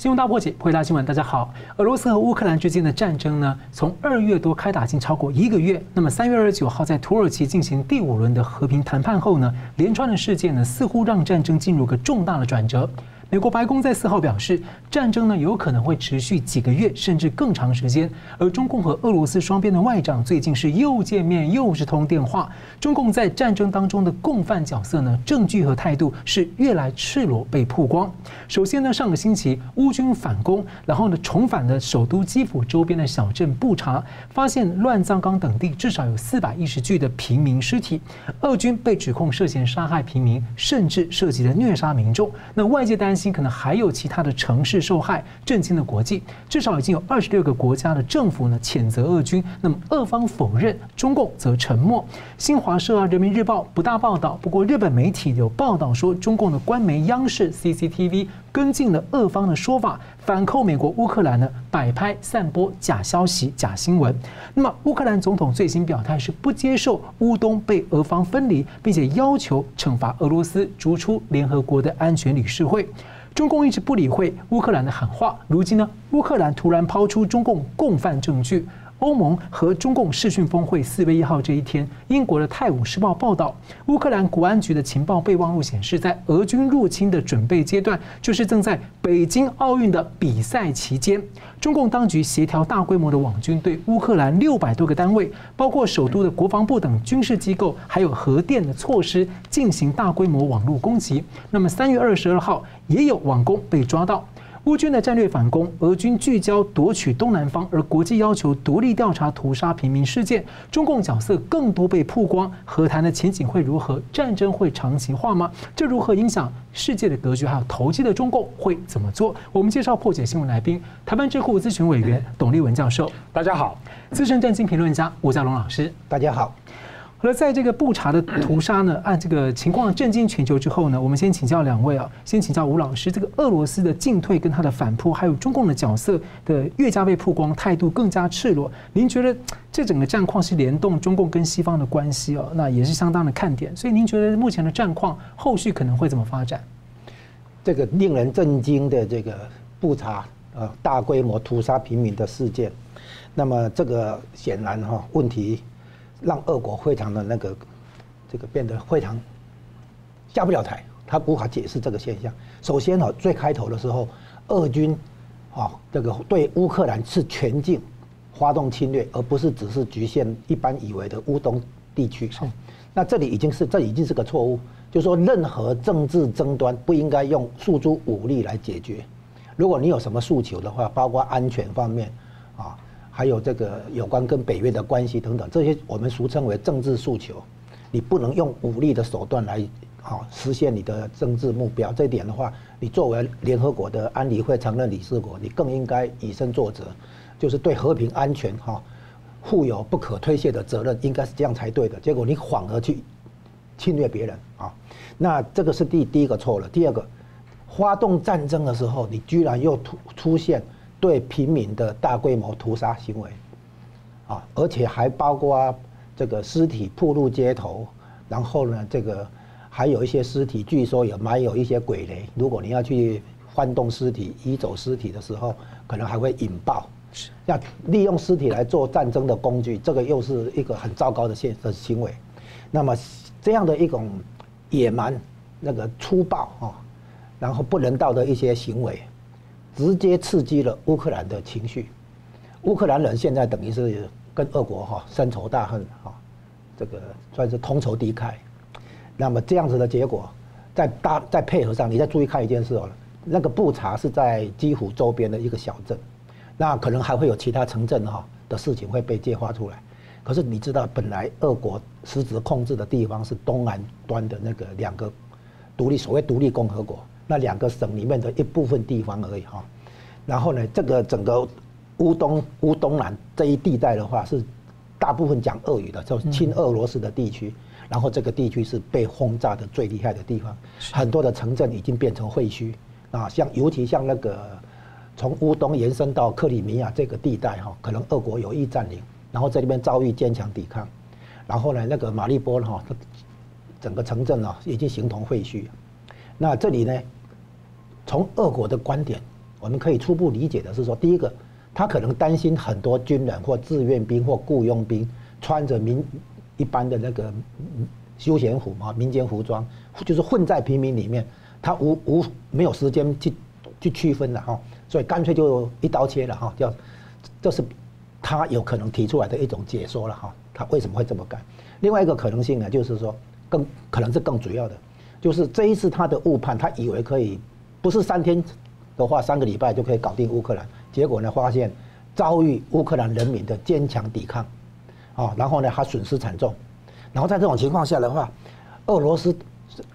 [0.00, 1.52] 新闻大破解，回答新闻，大家好。
[1.76, 5.84] 俄罗斯和乌克兰之间的战争呢，从二月多开打，近超过一个月。
[5.92, 12.88] 那么三月二十九号在土耳其进行第五轮的和平谈判后呢，连串的事件呢，似乎让战争进入个重大的转折。
[13.32, 18.10] 美国白宫在四号表示，战争呢有可能会持续几个月，甚至更长时间。
[18.38, 22.50] 而中共和俄罗斯双边的外长最近是又见面又是通电话。
[22.80, 28.12] 中共在战争当中的共犯角色呢，证据和态度是越来赤裸被曝光。
[28.48, 38.00] 首先呢，上个星期乌军反攻，然后呢重返了首都基辅周边的小镇布查，发现乱葬岗等地至少有四百一十具的平民尸体。
[38.40, 42.28] 俄军被指控涉嫌杀害平民，甚至涉及了虐杀民众。
[42.54, 43.19] 那外界担心。
[43.28, 46.22] 可能还有其他的城市受害，震惊了国际。
[46.48, 52.02] 至少已经有二十六个国家的政府呢谴责俄军，那么俄方否认，中共则沉默。
[52.38, 54.38] 新华社啊，人民日报不大报道。
[54.40, 64.14] 不过日本媒体有报道说，中共的官媒央视 CCTV 跟进了俄方的说法，反扣美国乌克兰呢摆拍散播假消息、假新闻。
[64.54, 72.88] 那么乌克兰总统最新表态是不接受乌东被俄方分离，并且要求惩罚俄罗斯，逐出联合国的安全理事会。
[73.32, 78.66] 中共一直不理会乌克兰的喊话，如今呢，乌克兰突然抛出中共共犯证据。
[79.00, 83.54] 欧盟和中共视讯峰会四月一号这一天，英国的《泰晤士报》报道，
[83.86, 91.20] 乌克兰国安局的情报备忘录显示，在俄军入侵的准备阶段，就是正在北京奥运的比赛期间，
[91.58, 101.24] 中共当局协调大规模的网军对乌克兰六百多个单位，包括首都的国防部等军事机构，还有核电的措施进行大规模网络攻击。
[101.50, 104.22] 那么三月二十二号，也有网攻被抓到。
[104.70, 112.48] 乌军的战略反攻，俄军聚焦夺取东南方，而国际要求独立调查屠杀平民事件，中共角色更多被曝光。
[112.64, 114.00] 和谈的前景会如何？
[114.12, 115.50] 战争会长期化吗？
[115.74, 117.44] 这如何影响世界的格局？
[117.44, 119.34] 还有投机的中共会怎么做？
[119.50, 123.76] 我们介绍破解新闻来宾：台湾智库咨询委员董立文教授，大家好；
[124.12, 126.54] 资深战经评论家吴家龙老师，大家好。
[127.22, 138.72] 而在这个布查的屠杀呢，按这个情况震惊全球之后呢，我们先请教两位啊，先请教吴老师，这个俄罗斯的进退跟他的反扑，还有中共的角色的越加被曝光，态度更加赤裸。
[138.94, 139.36] 您觉得
[139.70, 142.50] 这整个战况是联动中共跟西方的关系哦？
[142.54, 143.76] 那也是相当的看点。
[143.76, 146.62] 所以您觉得目前的战况后续可能会怎么发展？
[147.62, 149.38] 这个令人震惊的这个
[149.78, 150.24] 布查
[150.54, 152.72] 呃大规模屠杀平民的事件，
[153.34, 155.62] 那么这个显然哈问题。
[156.20, 157.56] 让俄国非常的那个，
[158.30, 159.18] 这个变得非常
[160.28, 162.32] 下不了台，他无法解释这个现象。
[162.62, 164.08] 首先哦，最开头的时候，
[164.48, 164.96] 俄军
[165.54, 167.80] 啊，这个对乌克兰是全境
[168.34, 171.60] 发动侵略，而不是只是局限一般以为的乌东
[171.94, 172.30] 地区。
[172.92, 174.58] 那这里已经是这已经是个错误，
[174.90, 179.04] 就是说任何政治争端不应该用诉诸武力来解决。
[179.56, 182.29] 如果你有什么诉求的话，包括安全方面啊。
[183.20, 187.34] 还有这个有关跟北约的关系等等，这些我们俗称为政治诉求，
[187.90, 189.62] 你不能用武力的手段来
[190.00, 191.92] 好实现你的政治目标。
[191.92, 196.84] 这一点的话，你作为联合国的安理会常任理事国，你更应该以身作则，
[197.38, 198.82] 就是对和平安全哈
[199.42, 202.00] 负有不可推卸的责任，应该是这样才对的。
[202.00, 203.04] 结果你反而去
[203.76, 204.72] 侵略别人啊，
[205.18, 206.66] 那这个是第第一个错了。
[206.70, 207.06] 第二个，
[207.68, 210.62] 发动战争的时候，你居然又突出现。
[211.00, 213.30] 对平民的大规模屠杀行为，
[214.28, 215.74] 啊，而且还包括
[216.14, 217.86] 这个尸体铺路街头，
[218.28, 219.26] 然后呢，这个
[219.70, 223.22] 还有一些尸体，据说也埋有一些鬼雷，如果你要去
[223.54, 225.54] 翻动尸体、移走尸体的时候，
[225.86, 226.86] 可能还会引爆。
[227.46, 232.14] 要利用尸体来做战争的工具，这个又是一个很糟糕的现的行为。
[232.70, 232.96] 那么
[233.42, 234.08] 这样的一种
[234.68, 235.20] 野蛮、
[235.58, 236.70] 那个粗暴啊，
[237.40, 239.02] 然后不人道的一些行为。
[239.80, 241.88] 直接刺激了乌克兰的情绪，
[242.64, 246.12] 乌克兰人现在等于是跟俄国哈深仇大恨哈，
[246.76, 247.00] 这个
[247.32, 248.34] 算是同仇敌忾。
[249.16, 250.28] 那么这样子的结果，
[250.74, 252.90] 在大在配合上，你再注意看一件事哦，
[253.24, 255.98] 那个布查是在基辅周边的一个小镇，
[256.58, 259.82] 那可能还会有其他城镇哈的事情会被揭发出来。
[260.22, 265.10] 可是你知道，本来俄国实质控制的地方是东南端的那个两个
[265.74, 267.02] 独立所谓独立共和国。
[267.30, 269.64] 那两个省里面的一部分地方而已哈，
[270.26, 271.46] 然后呢，这个整个
[271.98, 274.44] 乌东乌东南这一地带的话是
[274.98, 277.54] 大部分讲俄语的，就是亲俄罗斯的地区，
[277.88, 280.56] 然后这个地区是被轰炸的最厉害的地方，
[280.92, 282.74] 很多的城镇已经变成废墟。
[283.12, 284.58] 啊，像尤其像那个
[285.16, 289.00] 从乌东延伸到克里米亚这个地带哈，可能俄国有意占领，
[289.30, 290.88] 然后在那边遭遇坚强抵抗，
[291.46, 292.82] 然后呢，那个马利波哈，
[293.80, 295.66] 整个城镇呢已经形同废墟，
[296.36, 297.00] 那这里呢？
[298.10, 299.20] 从俄国的观点，
[299.60, 301.32] 我们可以初步理解的是说，第一个，
[301.72, 305.08] 他可能担心很多军人或志愿兵或雇佣兵
[305.40, 306.04] 穿着民
[306.56, 307.32] 一般的那个
[308.18, 309.64] 休闲服嘛，民间服装，
[310.04, 311.24] 就是混在平民里面，
[311.62, 313.32] 他无无没有时间去
[313.80, 316.74] 去区分了哈，所以干脆就一刀切了哈，叫
[317.40, 317.62] 这是
[318.20, 321.40] 他有可能提出来的一种解说了哈，他为什么会这么干？
[321.78, 323.14] 另外一个可能性呢，就是说
[323.48, 324.76] 更可能是更主要的，
[325.20, 327.38] 就是这一次他的误判，他以为可以
[327.80, 328.42] 不是三天。
[328.96, 331.72] 的话，三个礼拜就可以搞定乌克兰，结果呢，发现
[332.14, 334.46] 遭遇乌克兰人民的坚强抵抗，
[335.14, 336.54] 啊，然后呢，他损失惨重，
[337.10, 338.30] 然后在这种情况下的话，
[338.88, 339.34] 俄罗斯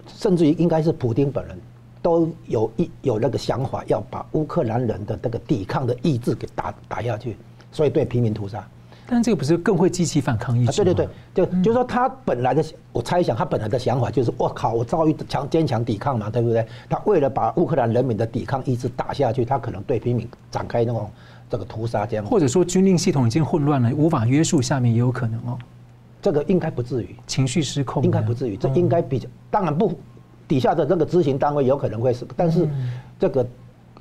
[0.08, 1.56] 甚至于应该是普丁本人
[2.02, 7.38] 都有一有那个想法，要把乌克兰人的那个抵抗的意志给打打下去，
[7.72, 8.68] 所以对平民屠杀。
[9.07, 10.84] 但这个不是更会激起反抗意识？
[10.84, 16.66] 对对对，就就是说他本来的，我猜想他本来的想法就是，我靠，我遭遇强坚强抵抗嘛，对不对？
[16.90, 21.10] 他为了把乌克兰人民的抵抗意志打下去，他可能对平民展开那种
[21.50, 22.25] 这个屠杀这样。
[22.25, 25.57] 或者说军令系统已经混乱了，无法约束，下面也有可能哦。
[26.22, 29.94] 这个应该不至于，情绪失控，应该不至于，这应该比较，当然不，
[30.48, 32.68] 底下的这个执行单位有可能会是，但是
[33.19, 33.46] 这个。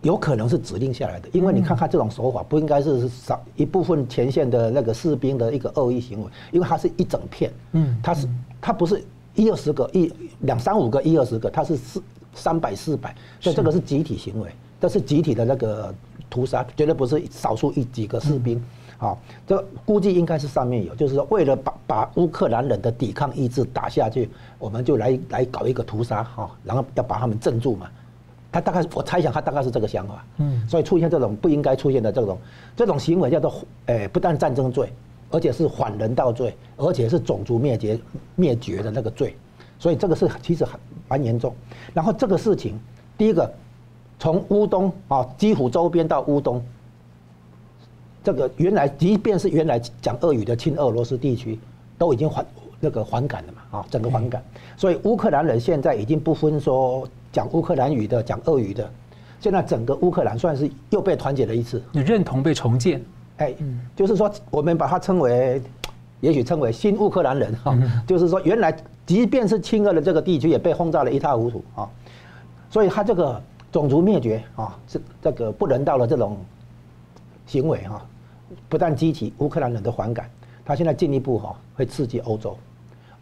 [0.04, 8.28] 有可能是指令下来的，因为你看看这种手法，不应该是少一部分前线的那个士兵的一个恶意行为，因为它是一整片，嗯，它是
[8.60, 9.02] 它不是
[9.34, 12.02] 一二十个一两三五个一二十个，它是四
[12.34, 15.92] 三百四百，所以这个是集体行为，这是集体的那个
[16.28, 18.62] 屠杀，绝对不是少数一几个士兵，
[18.98, 24.28] 好，这估计应该是上面有，就是说为了把把乌克兰人的抵抗意志打下去，
[24.58, 27.86] 我们就来来搞一个屠杀哈，然后要把他们镇住嘛。
[28.54, 32.38] 他大概，我猜想他大概是这个想法，嗯，所以出现这种不应该出现的这种
[32.76, 33.52] 这种行为，叫做，
[33.86, 34.92] 诶，不但战争罪，
[35.32, 37.98] 而且是反人道罪，而且是种族灭绝
[38.36, 39.34] 灭绝的那个罪，
[39.76, 40.78] 所以这个是其实很
[41.08, 41.52] 蛮严重。
[41.92, 42.78] 然后这个事情，
[43.18, 43.52] 第一个，
[44.20, 46.64] 从乌东啊，基辅周边到乌东，
[48.22, 51.58] 这个原来即便是原来讲俄语的亲俄罗斯地区，
[51.98, 52.46] 都已经反
[52.78, 54.40] 那个反感了嘛，啊，整个反感，
[54.76, 57.04] 所以乌克兰人现在已经不分说。
[57.34, 58.88] 讲乌克兰语的，讲俄语的，
[59.40, 63.02] 现在整个乌克兰算是又被团结了一次，你认同被重建，
[63.38, 63.52] 哎，
[63.96, 65.60] 就是说我们把它称为，
[66.20, 67.76] 也许称为新乌克兰人哈，
[68.06, 68.72] 就是说原来
[69.04, 71.90] 即便是亲俄的这个地区也被轰炸的一塌糊涂啊，
[72.70, 73.42] 所以他这个
[73.72, 76.38] 种族灭绝啊，这这个不人道的这种
[77.48, 78.00] 行为哈，
[78.68, 80.30] 不但激起乌克兰人的反感，
[80.64, 82.56] 他现在进一步哈会刺激欧洲，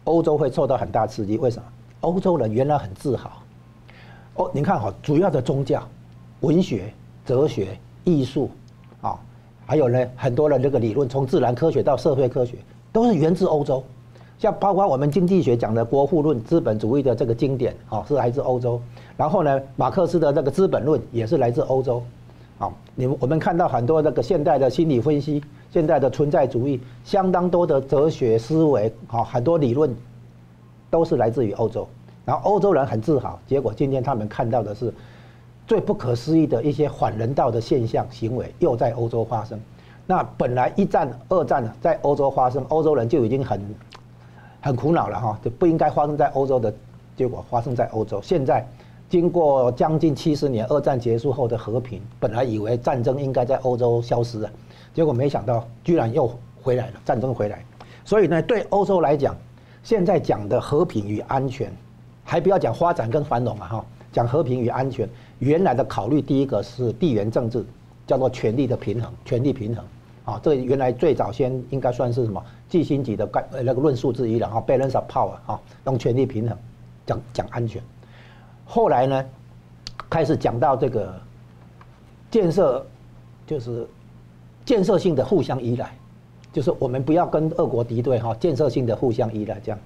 [0.03, 1.65] 欧洲会受到很大刺激，为什么？
[2.01, 3.42] 欧洲人原来很自豪。
[4.35, 5.87] 哦，你看哈，主要的宗教、
[6.41, 6.91] 文学、
[7.25, 8.49] 哲学、艺术，
[9.01, 9.19] 啊，
[9.65, 12.57] 还有呢，很多的这个理论，从自然科学到社会科学，
[12.91, 13.83] 都是源自欧洲。
[14.39, 18.81] 像包括我们经济学讲的《国富论》，资本主义的这个经典，啊，是来自欧洲。
[19.15, 22.01] 然后呢，马克思的那个《资本论》也是来自欧洲。
[22.57, 29.95] 啊，你们我们看到很多那个现代的心理分析、现代的存在主义，相当多的哲学思维，啊，很多理论
[30.89, 31.87] 都是来自于欧洲。
[32.25, 34.93] 然后欧洲人很自豪，结果今天他们看到的是
[35.67, 39.59] 最不可思议的一些反人道的现象行为又在欧洲发生。
[40.05, 43.61] 那本来一战、二战在欧洲发生，欧洲人就已经很
[44.61, 46.73] 很苦恼了哈，就不应该发生在欧洲的，
[47.15, 48.21] 结果发生在欧洲。
[48.21, 48.65] 现在
[49.09, 54.49] 经过将近七十年，二战结束后的和平，本来以为战争应该在欧洲消失了，
[54.93, 56.29] 结果没想到居然又
[56.61, 57.63] 回来了，战争回来。
[58.05, 59.35] 所以呢，对欧洲来讲，
[59.83, 61.71] 现在讲的和平与安全。
[62.23, 65.07] 还不要讲发展跟繁荣啊哈，讲和平与安全。
[65.39, 67.65] 原来的考虑第一个是地缘政治，
[68.07, 69.83] 叫做权力的平衡，权力平衡
[70.23, 70.39] 啊。
[70.41, 76.57] 这原来最早先应该算是什么季辛级的概那个论述之一，然后 balance of power 啊，用权力平衡
[77.05, 77.81] 讲讲安全。
[78.65, 79.25] 后来呢，
[80.09, 81.13] 开始讲到这个
[82.31, 82.85] 建设，
[83.45, 83.85] 就是
[84.65, 85.91] 建设性的互相依赖，
[86.53, 89.79] 就是我们不要跟俄国敌对哈，建设性的互相依赖这样。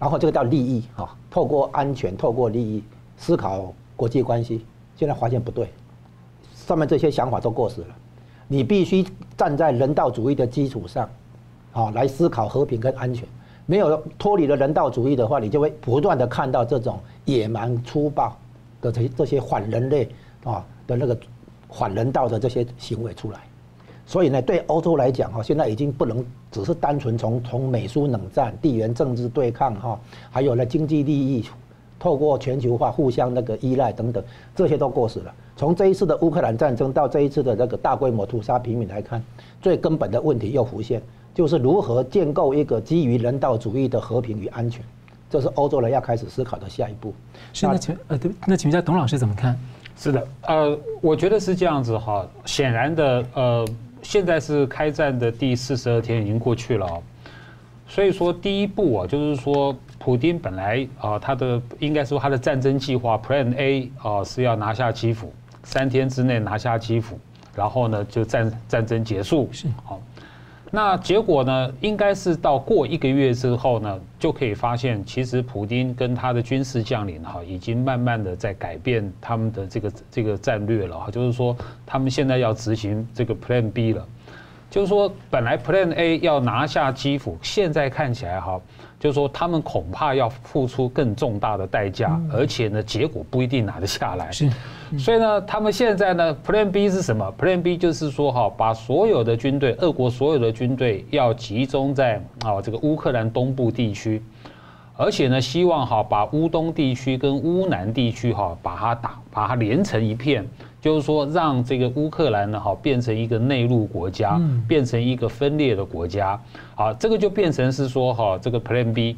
[0.00, 2.82] 然后这个叫利益哈，透过安全，透过利益
[3.18, 4.64] 思考国际关系。
[4.96, 5.68] 现在发现不对，
[6.54, 7.88] 上面这些想法都过时了。
[8.48, 11.08] 你必须站在人道主义的基础上，
[11.72, 13.28] 啊，来思考和平跟安全。
[13.66, 18.36] 没有脱离了人道主义的话，你就会不断的看到这种野蛮粗暴
[18.80, 20.08] 的这这些反人类
[20.44, 21.16] 啊的那个
[21.68, 23.40] 反人道的这些行为出来。
[24.10, 30.00] 所以呢，对欧洲来讲哈，现在已经不能只是单纯从从美苏冷战、地缘政治对抗哈，
[30.32, 31.44] 还有呢经济利益，
[31.96, 34.20] 透过全球化互相那个依赖等等，
[34.52, 35.32] 这些都过时了。
[35.54, 39.22] 从这一次的乌克兰战争到这一次的那个大规模屠杀平民来看，
[39.62, 41.00] 最根本的问题又浮现，
[41.32, 44.84] 就是如何建构一个基于人道主义的和平与安全，
[45.30, 47.14] 这是欧洲人要开始思考的下一步。
[47.52, 49.56] 是那请呃对，那请问一下董老师怎么看？
[49.96, 52.26] 是的，呃，我觉得是这样子哈。
[52.44, 53.64] 显然的，呃，
[54.02, 57.02] 现在是开战的第四十二天已经过去了，
[57.86, 67.18] 所以说第一步啊，就是说，普京本来啊，他的应该说他的战争计划 Plan A 啊是要拿下基辅，三天之内拿下基辅，
[67.54, 70.00] 然后呢就战战争结束，是好。
[70.72, 71.72] 那结果呢？
[71.80, 81.10] 应该是到过一个月之后呢，就可以发现，其实普丁跟他的军事将领哈，已经慢慢的在改变他们的这个这个战略了哈。
[81.10, 84.06] 就是说，他们现在要执行这个 Plan B 了。
[84.70, 88.60] 就是说，本来 Plan A 要拿下基辅，现在看起来哈，
[89.00, 94.30] 就是说他们恐怕要付出更重大的代价，而且呢，结果不一定拿得下来。
[94.30, 94.48] 是。
[94.98, 104.22] 所以呢，他们现在呢，Plan B 是什么？Plan B 就是说哈，把所有的军队，俄国所有的军队要集中在啊这个乌克兰东部地区，
[104.96, 110.46] 而且呢，希望哈把乌东地区跟乌南地区哈把它打，把它连成一片，
[110.80, 116.40] 就是说让这个乌克兰呢哈变成一个内陆国家，变成一个分裂的国家，
[116.74, 119.16] 好，这个就变成是说哈这个 Plan B。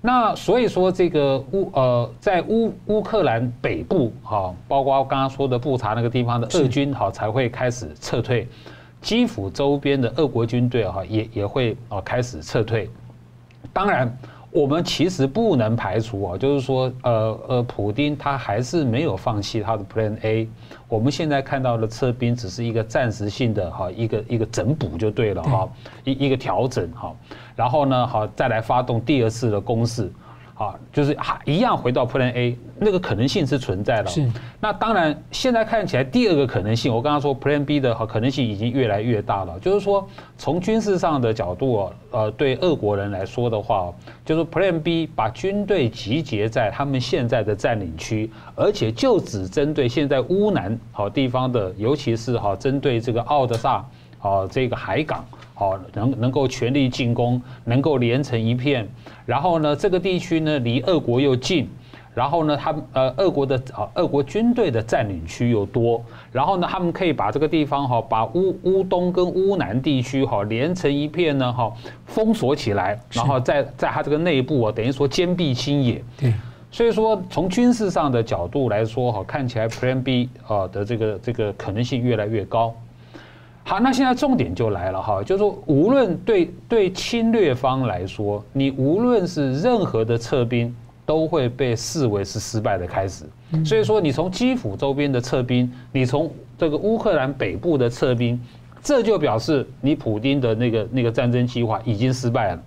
[0.00, 8.46] 那所以说，这个乌呃，在乌乌克兰北部哈，包括刚刚说的布查那个地方的俄军哈，才会开始撤退；
[9.00, 12.88] 基辅周边的俄国军队哈，也也会啊开始撤退。
[13.72, 14.16] 当然。
[14.52, 20.48] 我们其实不能排除啊，就是说，呃呃，普丁他还是没有放弃他的 Plan A。
[20.88, 25.68] 我们现在看到的撤兵只是一个暂时性的哈，一个一个整补就对了哈，
[26.04, 27.14] 一一个调整哈，
[27.54, 30.10] 然后呢，好再来发动第二次的攻势。
[30.60, 34.10] 啊，就是还一样回到 Plan A，那个可能性是存在的。
[34.10, 39.58] 是，那当然现在看起来第二个可能性，我刚刚说 Plan B 的可能性已经越来越大了。
[39.60, 43.90] 就是说，从军事上的角度，呃，对俄国人来说的话，
[44.22, 53.82] 就是 Plan B 把军队集结在他们现在的占领区，而且就只针对现在乌南好地方的，尤其是哈针对这个奥德萨
[54.18, 55.24] 好这个海港。
[55.60, 58.88] 好，能能够全力进攻，能够连成一片。
[59.26, 61.68] 然后呢，这个地区呢离俄国又近，
[62.14, 66.02] 然后呢，他们呃，俄国的啊，俄国军队的占领区又多。
[66.32, 71.70] 然后呢，他们可以把这个地方哈，把乌乌东跟乌南地区哈连成一片呢哈，
[72.06, 76.02] 封锁起来，然后在在它这个内部啊，等于说坚壁清野。
[76.16, 76.32] 对，
[76.70, 82.74] 所以说从军事上的角度来说哈，看起来 Plan B 啊的这个这个可能性越来越高。
[83.70, 90.74] 好，那现在重点就来了哈，就是说，无论对对侵略方来说，你无论是任何的撤兵，
[91.06, 93.24] 都会被视为是失败的开始。
[93.64, 98.44] 所以说，你从基辅周边的撤兵，你从这个乌克兰北部的撤兵，
[98.82, 102.62] 这就表示你普丁的那个那个战争计划已经失败了。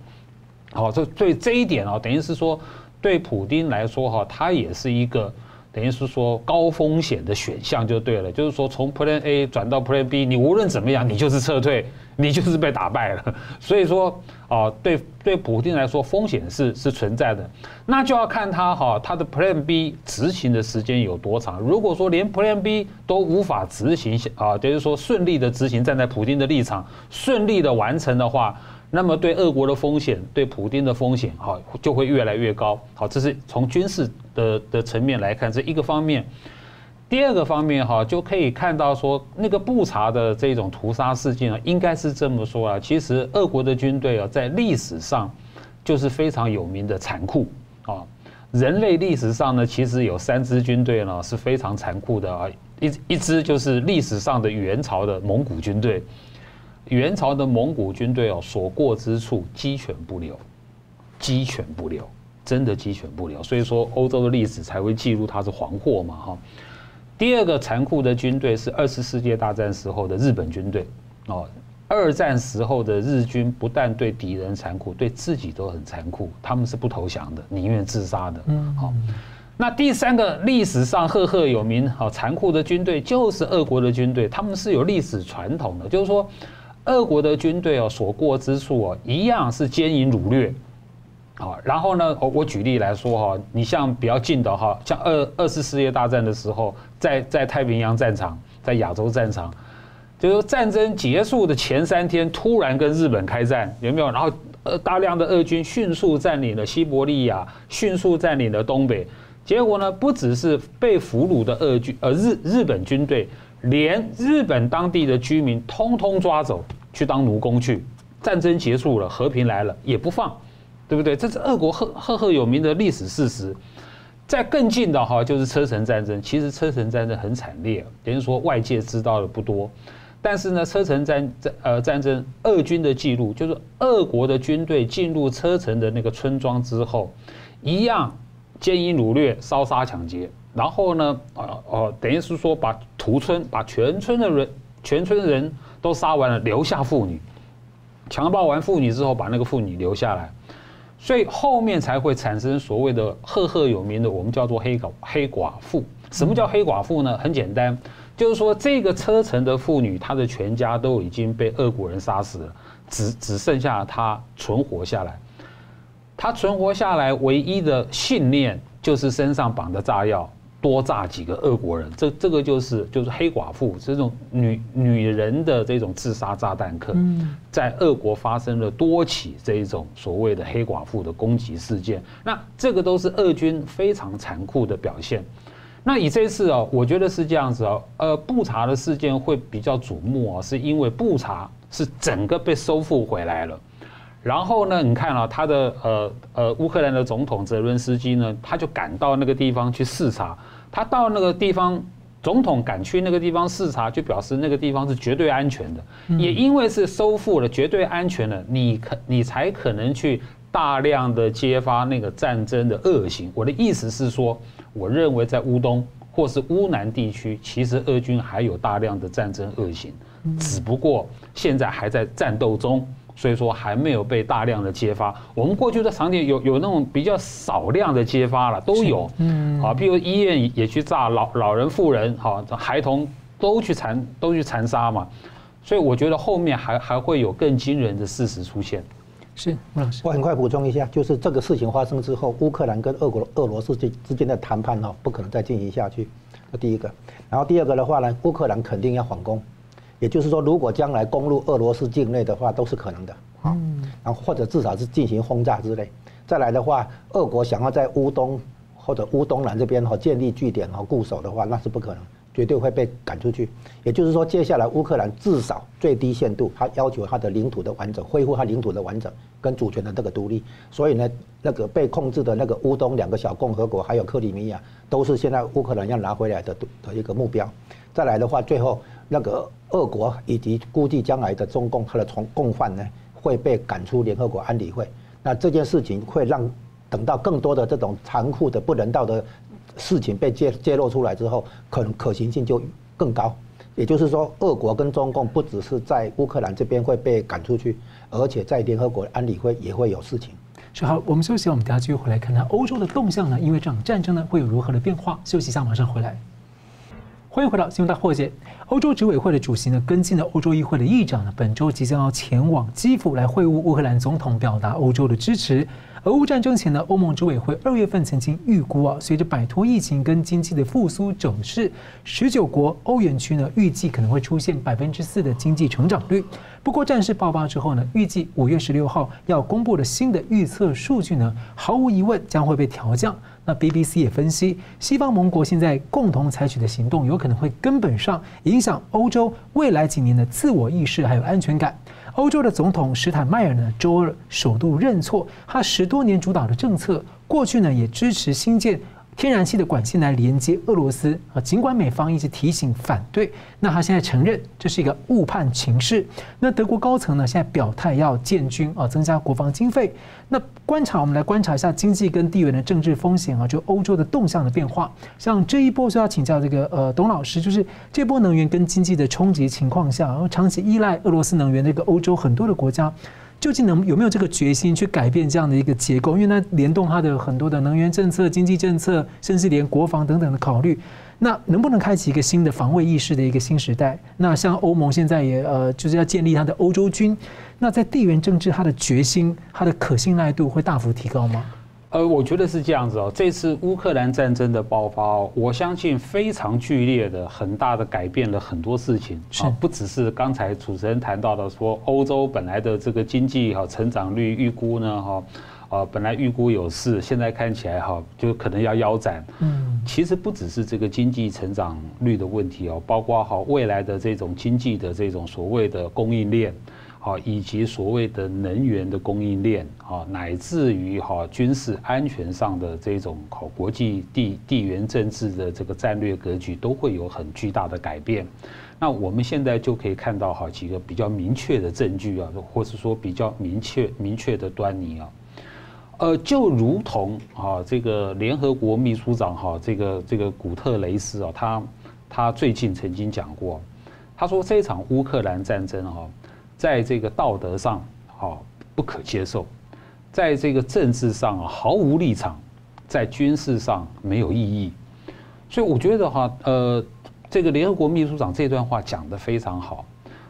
[0.71, 2.57] 好，这对这一点啊，等于是说，
[3.01, 5.33] 对普丁来说哈，他也是一个。
[5.73, 11.83] 等于是说高风险的选项就对了，就是说从 Plan A 转到 Plan B，你无论怎么样，你就是撤退，
[12.15, 13.35] 你就是被打败了。
[13.59, 17.49] 所以说啊，对对，普丁来说风险是是存在的，
[17.87, 21.59] 那就要看他哈他的 Plan B 执行的时间有多长。
[21.59, 28.55] 如果说连 Plan B 都无法执行啊，就是说顺利的执行，站在普丁的立场顺利的完成的话。
[28.95, 32.79] 那么对俄国的风险，对普丁的风险，哈，就会越来越高。
[32.93, 36.23] 好，这是从军事的的层面来看，这一个方面。
[37.09, 42.79] 第二个方面，哈，就可以看到说，那个布查的这种屠杀事件啊，应该是这么说啊。
[42.79, 45.27] 其实俄国的军队啊，在历史上
[45.83, 47.47] 就是非常有名的残酷
[47.87, 48.03] 啊。
[48.51, 52.47] 人类历史上呢，其实有三支军队呢是非常残酷的啊。
[52.79, 56.03] 一一支就是历史上的元朝的蒙古军队。
[56.89, 60.37] 元朝的蒙古军队哦，所过之处鸡犬不留，
[61.17, 62.07] 鸡犬不留，
[62.43, 63.41] 真的鸡犬不留。
[63.41, 66.37] 所以说，欧洲的历史才会记录它是黄祸嘛哈。
[67.17, 70.85] 第二个残酷的军队是二次世界大战时候的日本军队
[71.27, 71.47] 哦。
[71.87, 78.41] 二战时候的日军不但对敌人残酷，对自己都很残酷，他们是不投降的，宁愿自杀的。
[78.47, 78.93] 嗯，好。
[79.55, 86.29] 那第三个历史上赫赫有名好残酷的军队就是俄国的军队，他们是有历史传统的，就是说。
[86.85, 90.53] 俄国的军队哦，所过之处哦，一样是奸淫掳掠，
[91.37, 99.49] 啊，然后呢，我我举例来说哈，你像比较近的哈，像二二次世界大战的时候，在在太平洋战场，在亚洲战场，
[100.19, 104.11] 就是战争结束的前三天，突然跟日本开战，有没有？
[104.11, 104.29] 然后
[104.63, 109.07] 呃，大量的俄军迅速占领了西伯利亚，迅速占领了东北，
[109.45, 113.29] 结果呢，不只是被俘虏的俄军，呃日日本军队。
[113.63, 117.83] 连日本当地的居民通通抓走去当奴工去，
[118.21, 120.35] 战争结束了，和平来了也不放，
[120.87, 121.15] 对不对？
[121.15, 123.55] 这是俄国赫赫赫有名的历史事实。
[124.25, 126.21] 在更近的哈，就是车臣战争。
[126.21, 129.69] 其实车臣战争很惨烈，等于说外界知道的不多。
[130.21, 137.13] 但是呢，车臣战战呃战争，俄军的记录就是俄国的军队进入车臣的那个村庄之后，
[137.61, 138.17] 一样
[138.59, 140.29] 奸淫掳掠、烧杀抢劫。
[140.53, 144.49] 然后呢，呃呃，等于是说把屠村，把全村的人，
[144.83, 147.19] 全村人都杀完了，留下妇女，
[148.09, 150.31] 强暴完妇女之后，把那个妇女留下来。
[150.99, 155.83] 所以后面才会产生所谓的赫赫有名的，我们叫做黑寡黑寡妇。
[156.11, 157.17] 什么叫黑寡妇呢？
[157.17, 157.77] 很简单，
[158.15, 162.55] 就是说这个车臣的妇女，她的全家都已经被俄国人杀死了，
[162.89, 165.19] 只只剩下她存活下来。
[166.15, 170.29] 她存活下来唯一的信念就是身上绑的炸药。
[170.63, 176.95] 多炸几个俄国人，这这个就是就是黑寡妇这种女女人的这种自杀炸弹客，
[177.51, 185.21] 在俄国发生了多起这一种所谓的黑寡妇的攻击事件，那这个都是俄军非常残酷的表现。
[185.83, 193.59] 那以这次哦，我觉得是这样子哦，呃，布查的事件会比较瞩目哦，是因为布查是整个被收复回来了，
[194.21, 200.37] 然后呢，你看啊，他的呃呃乌克兰的总统泽伦斯基呢，他就赶到那个地方去视察。
[200.75, 201.79] 他到那个地方，
[202.23, 205.83] 总统赶去那个地方视察，就表示那个地方是绝对安全的。
[206.17, 210.19] 也因为是收复了绝对安全的，你可你才可能去
[210.51, 213.31] 大量的揭发那个战争的恶行。
[213.35, 214.35] 我的意思是说，
[214.73, 219.93] 我认为在乌东或是乌南地区，其实俄军还有大量的战争恶行，
[220.39, 222.83] 只不过现在还在战斗中。
[223.15, 225.13] 所以说还没有被大量的揭发。
[225.33, 229.09] 我们过去的场景有有那种比较少量的揭发了，都有。
[229.17, 233.07] 嗯，啊，比如医院也去炸，老老人、妇人，哈，孩童
[233.39, 235.07] 都去残都去残杀嘛。
[235.63, 238.83] 所以我觉得后面还还会有更惊人的事实出现。
[239.35, 239.57] 是，
[240.03, 246.07] 我很快补充一下，就是这个事情发生之后，乌克兰跟俄国俄罗斯之之间的谈判哈，不可能再进行下去。
[246.51, 246.91] 这第一个，
[247.29, 249.41] 然后第二个的话呢，乌克兰肯定要反攻。
[250.03, 253.55] 也就是说，如果将来攻入俄罗斯境内的话，都是可能的啊。
[254.03, 255.89] 然后或者至少是进行轰炸之类。
[256.27, 258.37] 再来的话，俄国想要在乌东
[258.75, 263.47] 或者乌东南这边哈建立据点和固守的话，那是不可能，绝对会被赶出去。
[263.85, 270.43] 也就是说，接下来乌克兰至少最低限度，他要求他的领土的完整，恢复他领土的完整跟主权的这个独立。
[270.69, 271.09] 所以呢，
[271.41, 277.49] 那个被控制的那个乌东两个小共和国，还有克里米亚，都是现在乌克兰要拿回来的的一个目标。
[277.93, 279.49] 再来的话，最后那个。
[279.73, 284.87] 俄国以及估计将来的中共，他的从共犯呢会被赶出联合国安理会。
[285.23, 286.47] 那这件事情会让
[286.91, 289.25] 等到更多的这种残酷的不人道的
[289.75, 292.61] 事情被揭揭露出来之后，可能可行性就
[292.95, 293.35] 更高。
[293.73, 297.75] 也就是说，俄国跟中共不只是在乌克兰这边会被赶出去，
[298.11, 300.35] 而且在联合国安理会也会有事情。
[300.71, 303.39] 是好，我们休息，我们等下继续回来看看欧洲的动向呢？
[303.39, 305.19] 因为这场战争呢会有如何的变化？
[305.25, 306.15] 休息一下，马上回来。
[307.35, 308.31] 欢迎回到新闻大破解。
[308.67, 315.67] 欧洲执委会的主席呢，跟进了欧洲议会的议长呢，本周即将要前往基辅来会晤乌克兰总统，表达欧洲的支持。
[316.03, 321.71] 俄乌战争前呢，欧盟执委会二月份曾经预估啊，随着摆脱疫情跟经济的复苏整势，
[322.03, 326.23] 十九国欧元区呢，预计可能会出现百分之四的经济成长率。
[326.61, 333.15] 不过战事爆发之后呢，预计五月十六号要公布的新的预测数据呢，毫无疑问将会被调降。
[333.45, 341.77] 那 BBC 也分析，西方盟国现在共同采取的行动，有可能会根本上影响欧洲未来几年的自我意识还有安全感。
[342.15, 348.79] 欧洲的总统施坦迈尔呢，周二首度认错，他十多年主导的政策，过去呢也支持新建。
[349.15, 356.05] 天然气的管线来连接俄罗斯啊，尽管美方一直提醒反对，那他现在承认这是一个误判情势。
[356.39, 359.93] 那德国高层呢，现在表态要建军啊，增加国防经费。
[360.29, 364.91] 那观察，我们来观察一下经济跟地缘的政治风险啊，就欧洲的动向的变化。
[365.19, 372.91] 像这一波是要请教这个呃董老师，就是这波能源跟经济的冲击情况下，然后长期依赖俄罗斯能源的一个欧洲很多的国家。
[373.43, 376.17] 究竟能有没有这个决心去改变这样的一个结构？
[376.17, 380.79] 因为它联动它的很多的能源政策、经济政策，甚至连国防等等的考虑。
[381.19, 383.99] 那能不能开启一个新的防卫意识的一个新时代？
[384.15, 387.17] 那像欧盟现在也呃，就是要建立它的欧洲军。
[387.59, 391.43] 那在地缘政治，它的决心、它的可信赖度会大幅提高吗？
[391.93, 393.11] 呃，我觉得是这样子哦。
[393.13, 399.21] 这次乌克兰战争的爆发哦，我相信非常剧烈的、很大的改变了很多事情。
[399.29, 405.23] 是，不只是刚才主持人谈到的说，欧洲本来的这个经济哈成长率预估呢哈，
[405.69, 409.23] 啊，本来预估有四，现在看起来哈，就可能要腰斩。
[409.41, 416.51] 嗯，其实不只是这个经济成长率的问题哦，包括哈未来的这种经济的这种所谓的供应链，
[417.03, 428.25] 啊，以及所谓的能源的供应链啊，乃至于哈军事安全上的这种好国际地地缘政治的这个战略格局，都会有很巨大的改变。
[428.79, 435.09] 那我们现在就可以看到哈几个比较明确的证据啊，或是说比较明确明确的端倪啊。
[435.97, 441.63] 呃，就如同啊，这个联合国秘书长哈，这个这个古特雷斯啊，他
[442.09, 443.61] 他最近曾经讲过，
[444.15, 446.09] 他说这场乌克兰战争哈，
[446.63, 448.39] 在这个道德上哈
[448.73, 449.45] 不可接受，
[450.13, 452.39] 在这个政治上啊毫无立场，
[452.87, 454.71] 在军事上没有意义，
[455.49, 456.81] 所以我觉得哈，呃，
[457.29, 459.83] 这个联合国秘书长这段话讲得非常好。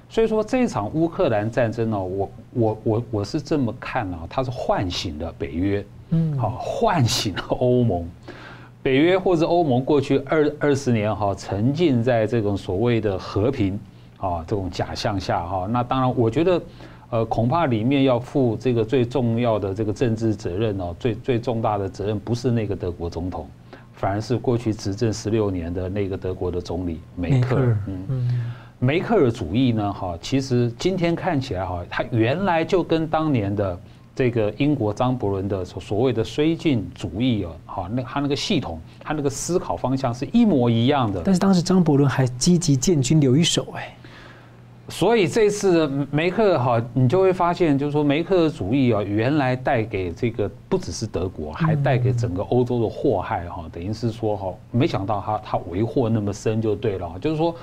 [0.10, 8.10] 所以说这场乌克兰战争呢，我我我我是这么看啊，它是唤醒了北约，嗯，好，唤醒了欧盟，
[8.82, 13.80] 北约或者欧盟过去二二十年哈，沉浸在这种所谓的和平
[14.24, 16.62] 啊这种假象下哈，那当然我觉得，
[17.10, 23.46] 呃，恐怕里面要负这个最重要的这个政治责任哦，最最重大的责任不是那个德国总统，
[23.92, 28.54] 反而是过去执政十六年的那个德国的总理梅克尔，嗯。
[28.80, 29.94] 梅克尔主义呢？
[29.94, 33.80] 哈，其实今天看起来哈，他原来就跟当年的
[34.14, 41.22] 这个英国张伯伦的所所谓的绥靖主义啊，哈，那他那个系统，他那个思考方向是一模一样的。
[41.24, 43.96] 但是当时张伯伦还积极建军留一手哎，
[44.89, 57.56] 所以这次梅克哈，你就会发现，就是说梅克的主义啊，原来带给这个不只是德国，还带给整个欧洲的祸害哈，等于是说哈，没想到他他为祸那么深就对了，就是说。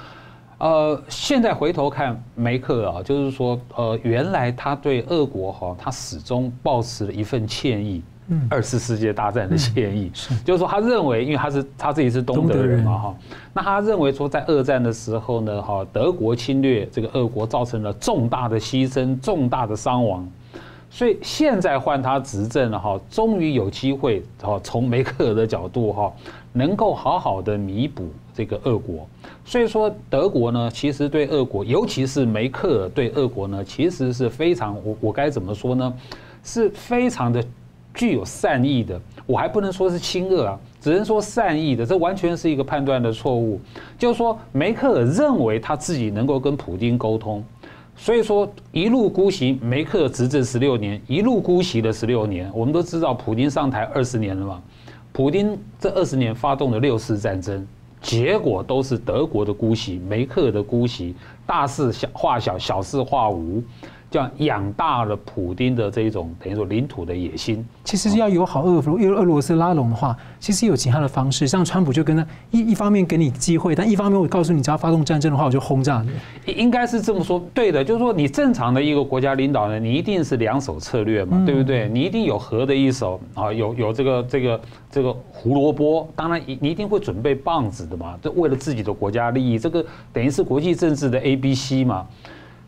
[0.62, 8.02] 呃，现在回头看梅克啊，就是说，呃，原来他对俄国哈，他始终抱持了一份歉意，
[8.48, 13.14] 二次世界大战的歉意，是，就是说，他认为，因为他是他自己是东德人嘛哈，
[13.52, 20.28] 那他认为说，在二战的时候呢，哈，德国侵略这个俄国，造成了重大的牺牲、重大的伤亡，
[20.90, 26.12] 所以现在换他执政了哈，终于有机会哈，从梅克尔的角度哈，
[26.52, 29.06] 能够好好的弥补这个俄国。
[29.44, 35.92] 所以说，德国呢，其实对俄国，尤其是梅克尔对俄国呢，其实是非常，我我该怎么说呢？
[36.42, 37.44] 是非常的
[37.94, 39.00] 具有善意的。
[39.26, 41.87] 我还不能说是亲恶啊，只能说善意的。
[41.87, 43.61] 这完全是一个判断的错误。
[43.98, 47.44] 就是说，梅克尔认为他自己能够跟普丁沟通，
[47.94, 49.59] 所以说一路姑息。
[49.62, 52.50] 梅克尔执政十六年，一路姑息了十六年。
[52.53, 54.62] 我们都知道，普丁上台二十年了嘛，
[55.12, 57.66] 普丁这二十年发动了六次战争。
[58.03, 61.14] 结果都是德国的姑息，梅克尔的姑息，
[61.46, 63.62] 大事小化小，小事化无。
[64.11, 67.64] 这样养大了普丁的这一种等于说领土的野心。
[67.85, 71.46] 其实要友好俄罗因为俄罗斯拉拢的话，其实有其他的方式。
[71.46, 76.53] 像川普就跟他一一方面给你机会，但一方面我告诉你，只要发动战争的话，我就轰炸你。
[76.53, 81.88] 应该是这么说，对的，就是说你正常的一个国家领导人，你一定是两手策略嘛，对不对？
[81.88, 92.05] 你一定有和的一手啊，有有这个这个这个胡萝卜，当然你一定会准备棒子的嘛，这为了自己的国家利益，这个等于是国际政治的 A B C 嘛。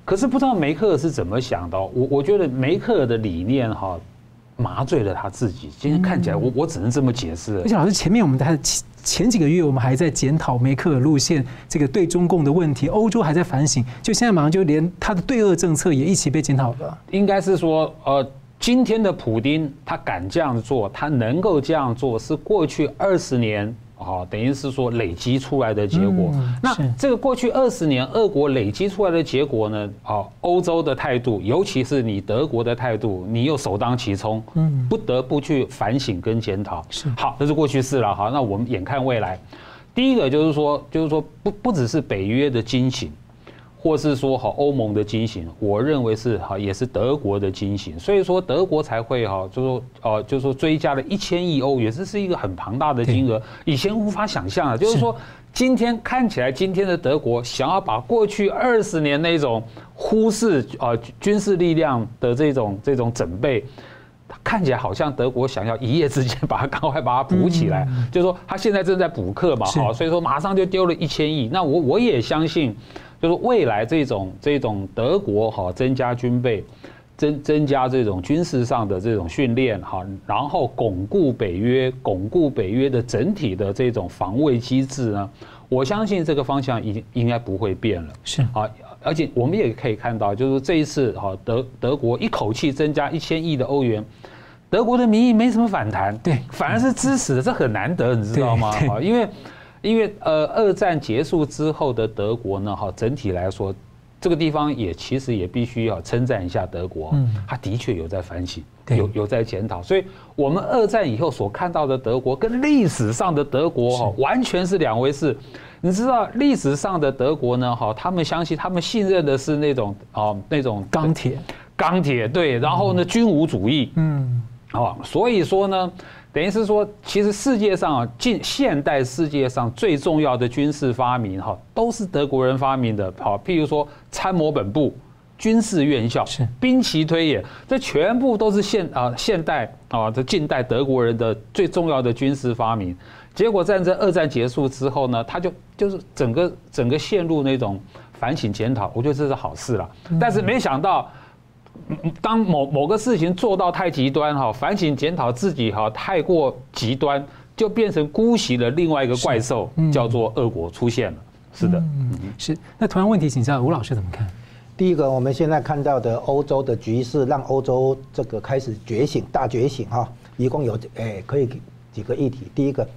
[0.04, 3.98] 可是不知道梅克尔是怎么想的，我我觉得梅克尔的理念哈
[4.56, 5.70] 麻醉了他自己。
[5.78, 7.60] 今天看起来，我我只能这么解释。
[7.60, 16.98] 而且老师，前面我们在前前几个月，我们还在检讨梅克尔路线这个对中共的问题，欧洲还在反省，就现在马上就连他的对俄政策也一起被检讨了。
[17.10, 18.24] 应该是说，呃，
[18.58, 23.74] 今天的普丁他敢这样做，他能够这样做，是过去二十年。
[24.02, 26.34] 好，等于是说累积出来的结果。
[26.62, 29.90] 那这个过去二十年，俄国累积出来的结果呢？
[30.02, 36.84] 啊，欧洲的态度，尤其是你德国的态度，你又首当其冲，嗯，不得不去反省跟检讨。
[36.90, 38.14] 是好，这是过去式了。
[38.14, 39.38] 好，那我们眼看未来，
[39.94, 43.12] 第一个就是说，就是说不不只是北约的惊醒。
[43.82, 54.76] 或是说哈欧盟的惊醒，我认为是哈也是德国的惊醒，所以说德国才会哈就说呃就说追加了一千亿欧元，这是一个很庞大的金额，以前无法想象啊。
[54.76, 55.16] 就是说
[55.52, 59.60] 今天看起来今天的德国想要把过去二十年那种
[59.94, 63.64] 忽视啊军事力量的这种这种准备，
[64.44, 72.76] 看起来好像德国想要一夜之间把它 赶快把它补起来，就是说他现在正在补课嘛哈，所以说马上就丢了一千亿，那我我也相信。
[73.22, 76.64] 就是未来这种这种德国哈增加军备，
[77.16, 85.30] 增增加这种军事上的这种训练哈，然后巩固北约，巩固北约的整体的这种防卫机制呢，
[85.68, 88.12] 我相信这个方向已经应该不会变了。
[88.24, 88.68] 是啊，
[89.04, 94.04] 而且我们也可以看到，就是这一次哈德德国一口气增加一千亿的欧元。
[94.68, 98.70] 德国的民意没什么反弹，对，反而是支持的，这很难得，你知道吗？
[98.90, 99.28] 啊，因为
[99.82, 103.74] 因为呃，二战结束之后的德国呢，哈，整体来说。
[104.20, 110.04] 这个地方也其实也必须要称赞一下德国，嗯，他的确有在反省，有有在检讨，所以
[110.36, 115.36] 我们二战以后所看到的德国跟历史上的德国哈完全是两回事。
[115.80, 121.36] 你知道历史上的德国呢，哈，他们相信他们信任的是那种啊那种钢铁，
[121.74, 124.40] 钢铁对，然后呢军无主义，嗯，
[124.70, 125.92] 啊，所以说呢。
[126.32, 133.12] 等于是说，其实世界上啊，近现代世界上最重要的军事发明哈，都是德国人发明的。
[133.20, 134.96] 好，譬如说参谋本部、
[135.36, 136.24] 军事院校、
[136.58, 142.96] 兵棋推演，这全部都是现啊现代啊这近代德国人的最重要的军事发明。
[143.34, 147.78] 结果战争二战结束之后呢，他就就是整个整个陷入那种
[148.14, 149.86] 反省检讨，我觉得这是好事了。
[150.18, 151.10] 但是没想到。
[152.20, 157.24] 当某某个事情做到太极端哈，反省检讨自己哈，太过极端，
[157.56, 161.18] 就变成姑息了另外一个怪兽，叫做恶果出现了。
[161.54, 162.56] 是的，嗯是。
[162.78, 164.26] 那同样问题，请教吴老师怎么看？
[164.76, 171.48] 第一个，我们现在看到的欧洲的局势，让欧洲这个开始觉醒，大觉醒哈，一共有诶可以
[171.92, 172.46] 几个议题。
[172.54, 172.88] 第一个，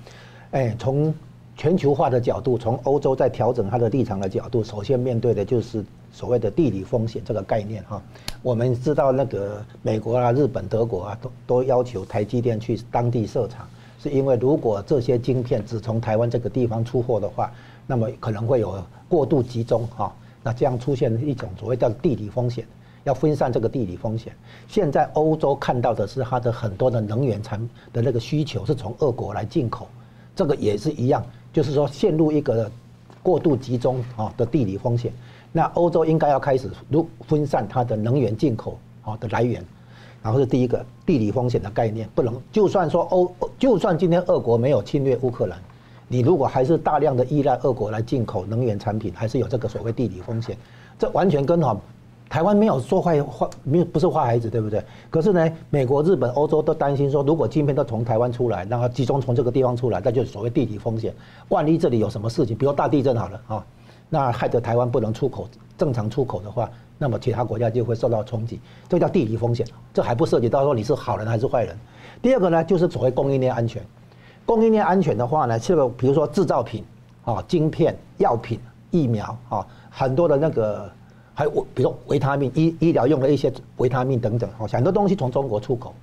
[0.52, 1.14] 诶从
[1.58, 5.84] 全球化的角度，从欧洲在调整它的立场的角度，首先面对的就是。
[6.16, 8.02] 所谓的地理风险这个概念哈，
[8.42, 13.68] 我们知道那个美国啊、日本、德国啊，都都要求台积电去当地设厂，
[14.02, 17.52] 是因为如果这些晶片只从台湾这个地方出货的话，
[17.86, 22.66] 那么可能会有过度集中哈，那这样出现一种所谓叫地理风险，
[23.04, 24.34] 要分散这个地理风险。
[24.70, 27.60] 现在欧洲看到的是它的很多的能源产
[27.92, 29.90] 的那个需求是从俄国来进口，
[30.34, 32.72] 这个也是一样，就是说陷入一个
[33.22, 35.12] 过度集中啊的地理风险。
[35.58, 39.64] 那欧洲应该要开始如分散它的能源进口好的来源，
[40.22, 45.58] 然后是第一个地理风险的概念，不能就算说欧，就算今天俄国没有侵略乌克兰，
[46.10, 50.58] 你如果还是大量的依赖俄国来进口能源产品，还是有这个所谓地理风险。
[51.00, 51.74] 这完全跟哈
[52.28, 54.84] 台湾没有说坏坏，没有不是坏孩子，对不对？
[55.10, 61.14] 可是呢，美国、日本、欧洲都担心说，如果晶片都从台湾出来，然后集中从这个地方出来，那就是所谓地理风险。
[61.48, 63.66] 万一这里有什么事情，比如大地震好了啊。
[64.10, 69.66] 那害得台湾不能出口正常出口的话，那么其他国家就会受到冲击，这叫地理风险。
[69.94, 71.78] 这还不涉及到说你是好人还是坏人。
[72.22, 73.84] 第二个呢，就是所谓供应链安全。
[74.46, 76.84] 供应链安全的话呢，这个比如说制造品
[77.26, 78.60] 啊、晶片、药品、
[78.92, 80.90] 疫苗啊，很多的那个
[81.34, 85.94] 还有比如说维他命、医医疗用的一些维他命等等，好，很多东西从中国出口，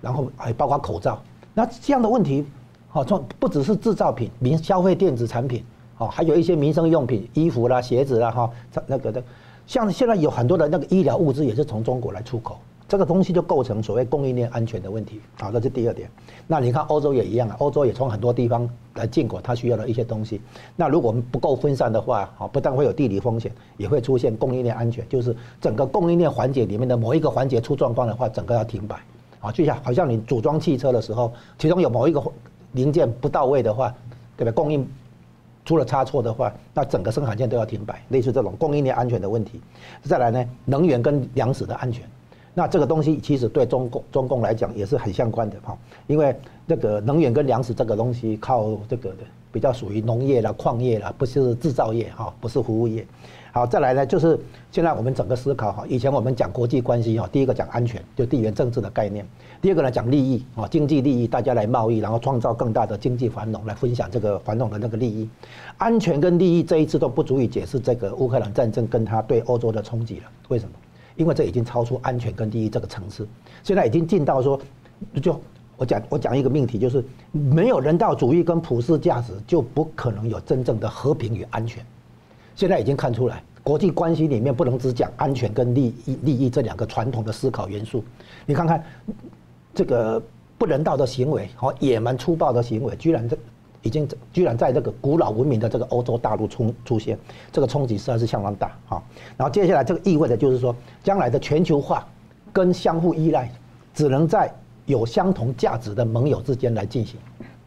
[0.00, 1.20] 然后还包括口罩。
[1.52, 2.44] 那这样的问题，
[2.88, 5.64] 好，从不只是制造品、民消费电子产品。
[5.98, 8.50] 哦，还有一些民生用品，衣服啦、鞋子啦，哈，
[8.86, 9.22] 那个的，
[9.66, 15.20] 像现在有很多的那个医疗物资也是从中国来出口，这个东西就构成所谓供应链安全的问题。
[15.40, 16.10] 好，这是第二点。
[16.46, 20.40] 那你看欧洲也一样啊，欧洲也从很多地方来进口它需要的一些东西。
[20.76, 28.96] 那如果我们不够分散的话，好，不但会有地理风险，也会出现供应链安全，就是整个供应链环节里面的某一个环节出状况的话，整个要停摆。
[29.40, 32.22] 啊，就像好像你组装汽车的时候，其中有某一个
[32.72, 33.94] 零件不到位的话，
[34.36, 34.52] 对吧？
[34.52, 34.86] 供应
[35.64, 39.60] 出了差错的话，那整个生产线都要停摆，类似这种供应链安全的问题。
[40.02, 42.04] 再来呢，能源跟粮食的安全，
[42.52, 46.36] 那这个东西其实对中共中共来讲也是很相关的哈，因为
[46.68, 49.18] 这个能源跟粮食这个东西靠这个的
[49.50, 53.06] 比较属于农业啦、矿业啦，不是制造业哈，不是服务业。
[53.52, 54.38] 好，再来呢，就是
[54.72, 59.24] 现在我们整个思考哈，以前我们讲国际关系哈，第一个讲安全，就地缘政治的概念；
[59.64, 65.26] 第二个呢讲利益啊，经济利益，大家来贸易，然后创造更大的经济繁荣，来分享这个繁荣的那个利益。
[65.78, 70.24] 安全跟利益这一次都不足以解释这个乌克兰战争跟它对欧洲的冲击了。
[70.48, 70.72] 为什么？
[71.16, 73.26] 因为这已经超出安全跟利益这个层次，
[73.62, 74.60] 现在已经进到说，
[75.22, 75.40] 就
[75.78, 81.82] 我讲我讲一个命题，就是没有人道主义跟普世价值，就不可能有真正的和平与安全。
[82.54, 88.04] 现在已经看出来，国际关系里面不能只讲安全跟利益利益这两个传统的思考元素。
[88.44, 88.84] 你看看
[89.74, 90.22] 这个
[90.56, 93.36] 不人道的行为和野蛮粗暴的行为，居然这
[93.82, 97.18] 已经居然在这个古老文明的这个欧洲大陆出出现，
[97.52, 99.02] 这个冲击实在是相当大啊。
[99.36, 102.06] 然后接下来这个意味着就是说，将来的全球化
[102.52, 103.50] 跟相互依赖，
[103.92, 104.50] 只能在
[104.86, 107.18] 有相同价值的盟友之间来进行。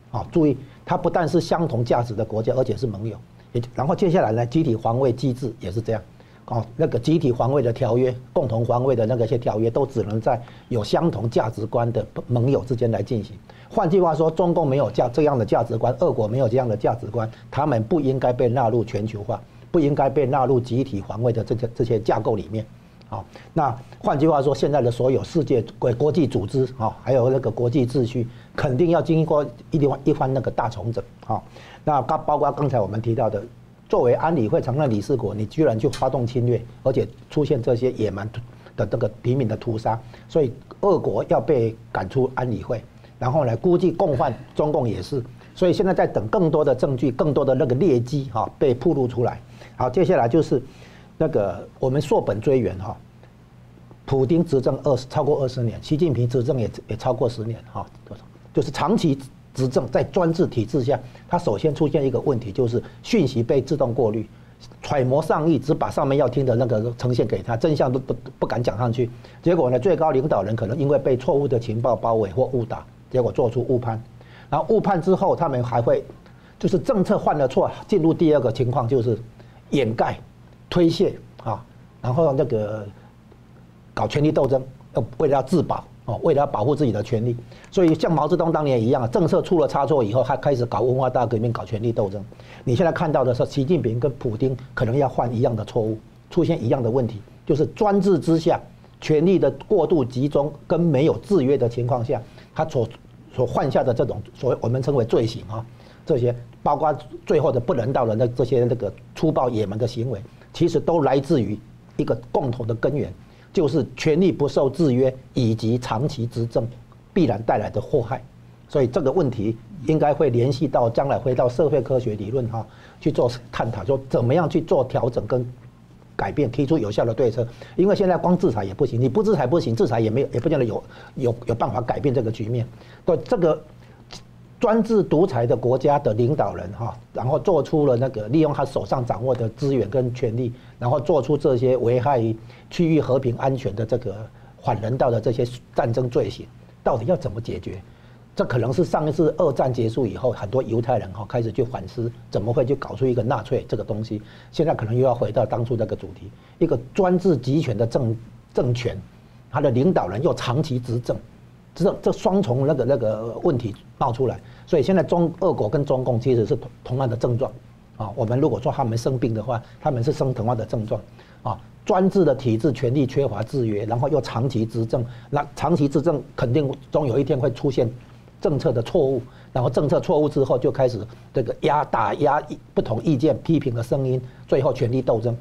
[0.10, 3.17] 啊，注意，它不但是相同价值的国家，而且是盟友。
[3.52, 6.02] 也然后接下来呢，集体防卫机制也是这样，
[6.47, 13.36] 哦，那个集体防卫的条约、共同防卫的那个些条约，都只能在有相同价值观的盟友之间来进行。
[13.69, 22.65] 换句话说，中共没有价这样的价值观，俄国没有这样的价值观，他们不应该被纳入全球化，不应该被纳入集体防卫的这些这些架构里面。
[23.10, 23.21] 啊。
[23.53, 31.43] 那换句话说，现在的所有世界国国际组织啊，还有那个国际秩序，肯定要经过一番一番那个大重整啊。
[31.83, 33.43] 那刚包括刚才我们提到的，
[33.89, 38.30] 作为安理会常任理事国，你居然就发动侵略，而且出现这些野蛮
[38.76, 42.84] 的这个平民的屠杀，所以俄国要被赶出安理会，
[43.17, 45.23] 然后呢，估计共犯中共也是。
[45.56, 49.41] 所以现在在等更多的证据，更多的那个劣迹哈被曝露出来。
[49.76, 50.62] 好，接下来就是
[51.17, 52.95] 那个我们溯本追源哈，
[54.06, 57.84] 普丁执政二十超过二十年，习近平执政也也超过十年哈，
[58.54, 59.17] 就是长期
[59.58, 64.30] 执政在专制体制下，他首先出现一个问题，就是讯息被自动过滤，
[64.84, 69.10] 揣摩上意，只把上面要听的那个呈现给他，真相都不不敢讲上去。
[69.41, 74.00] 结果呢，最高领导人可能因为被错误的情报包围或误导，结果做出误判。
[74.48, 76.04] 然后误判之后，他们还会，
[76.60, 79.17] 就是政策犯了错，进入第二个情况就是
[79.72, 80.20] 掩盖、
[80.70, 81.65] 推卸啊，
[82.00, 82.88] 然后那个
[83.91, 87.36] 搞权力斗争，要为了要自保哦，为了保护自己的权利，
[87.70, 92.24] 所以像毛泽东当年一样，政策出了差错以后，他开始搞文化大革命、搞权力斗争。
[92.63, 95.98] 你现在看到的是习近平跟普丁可能要犯一样的错误，
[96.30, 98.60] 出现一样的问题，就是专制之下，
[99.00, 102.22] 权力的过度集中跟没有制约的情况下，
[102.56, 102.88] 他所。
[103.36, 105.63] 所犯下的这种所谓我们称为罪行啊，
[106.04, 106.91] 这些包括
[107.24, 110.20] 最后的不人道的那这些那个粗暴野蛮的行为，
[110.54, 111.56] 其实都来自于
[111.98, 113.13] 一个共同的根源，
[113.53, 116.67] 就是权力不受制约以及长期执政
[117.13, 118.23] 必然带来的祸害。
[118.69, 119.55] 所以这个问题
[119.86, 122.65] 应该会联系到将来回到社会科学理论哈
[122.99, 125.45] 去做探讨，说怎么样去做调整跟。
[126.17, 130.83] 改变，提出有效的对策，因为现在光制裁也不行，你不制裁不行，制裁也没有，也不见得有
[131.13, 132.67] 有有办法改变这个局面。
[133.05, 133.62] 对这个
[134.60, 142.22] 专制独裁的国家的领导人哈，然后做出了那个利用他手上掌握的资源跟权力，然后做出这些危害
[142.70, 144.15] 区域和平安全的这个
[144.63, 146.48] 反人道的这些战争罪行，
[146.84, 147.80] 到底要怎么解决？
[148.36, 154.22] 这可能是上一次二战结束以后，很多犹太人哈开始去反思，怎么会去搞出一个纳粹这个东西？
[154.52, 158.15] 现在可能又要回到当初那个主题，一个专制集权的政
[158.54, 158.96] 政权，
[159.52, 161.17] 他的领导人又长期执政，
[161.86, 167.52] 这这双重那个那个问题冒出来，所以现在中俄国跟中共其实是同同样的症状
[167.98, 168.10] 啊。
[168.16, 171.00] 我们如果说他们生病的话，他们是生同样的症状
[171.44, 171.60] 啊。
[171.86, 177.90] 专制的体制，权力缺乏制约，然后又长期执政，那长期执政肯定终有一天会出现。
[178.40, 179.20] 政策的错误，
[179.52, 181.00] 然后政策错误之后就开始
[181.34, 182.40] 这个压打压
[182.72, 185.36] 不同意见批评的声音，最后权力斗争，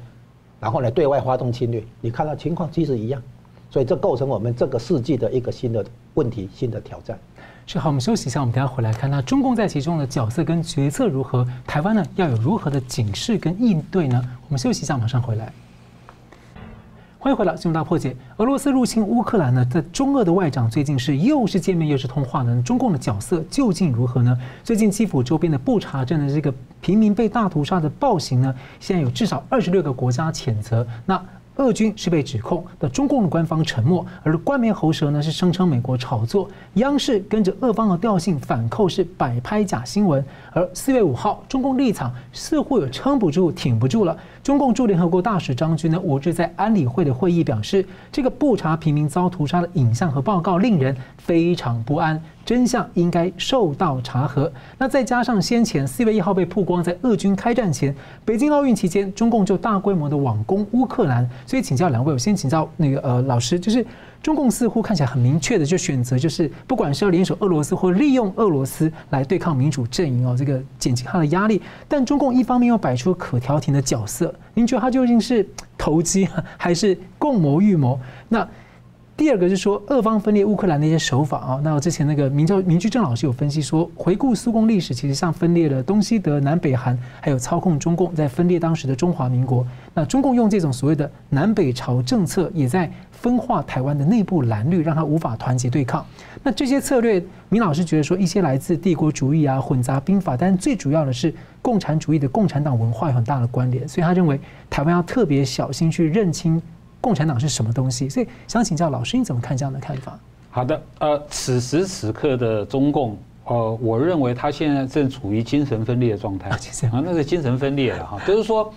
[0.59, 1.83] 然后呢对外发动侵略。
[2.01, 3.21] 你看到情况其实一样，
[3.69, 5.85] 所以这构成我们这个世纪的一个新的
[6.17, 7.17] 问题、新的挑战。
[7.67, 11.47] 是好，我们休息一下，我们等下回来看，那中共在其中的角色跟决策如何？
[11.65, 14.21] 台湾呢要有如何的警示跟应对呢？
[14.47, 15.51] 我们休息一下，马上回来。
[17.19, 18.15] 欢迎回来，新闻大破解。
[18.37, 22.61] 俄罗斯入侵乌克兰呢，在中俄的外长最近是又是见面又是通话呢？
[22.63, 24.37] 中共的角色究竟如何呢？
[24.63, 30.87] 最近基辅周边的布查镇的这个平民被大屠杀的暴行呢，现在有至少二十六个国家谴责。
[31.05, 31.21] 那
[31.57, 40.23] 俄军是被指控的，中共的官方沉默，而冠冕喉舌呢是声称美国炒作，央视跟着俄方的调性反扣是摆拍假新闻。
[40.53, 44.17] 而四月五号，中共立场似乎有撑不住、挺不住了。
[44.43, 52.21] 中共驻联合国大使张军呢，五日在安理会的会议表示，这个布查平民遭屠杀的影像和报告令人非常不安。
[52.47, 54.49] 真相应该受到查核。
[54.77, 61.29] 那再加上先前四月一号被曝光，在俄军开战前，北京奥运期间，中共就大规模的网攻乌克兰。
[61.45, 63.85] 所以请教两位，我先请教那个呃老师，就是
[64.23, 71.61] 中共似乎看起来很明确的就选择，就是不管是要联手俄罗斯或利用俄罗斯来对抗民主阵营哦，这个减轻他的压力。
[71.85, 75.45] 但中共一方面又摆出可调停的角色，您觉得他究竟是
[75.77, 77.99] 投机还是共谋预谋？
[78.29, 78.47] 那？
[79.17, 89.65] 第二个是说，俄方分裂乌克兰的一些手法啊，那我之前那个明教明居正老师有分析说，回顾苏共历史，其实像分裂了东西德、南北韩，还有操控中共，在分裂当时的中华民国。
[89.95, 96.05] 那中共用这种所谓的南北朝政策，也在分化台湾的内部蓝绿，让他无法团结对抗。
[96.43, 106.61] 那这些策略，明老师觉得说，一些来自帝国主义啊、混杂兵法，但最主要的是共产主义的共产党文化有很大的关联，所以他认为台湾要特别小心去认清。
[107.07, 108.09] 共产党是什么东西？
[108.09, 110.19] 所以想请教老师，你怎么看这样的看法？
[110.51, 116.49] 好的，呃，此时此刻的中共，呃，我认为他现在正处于精神分裂的状态。
[116.49, 118.73] 啊，那是精神分裂了哈，就是说，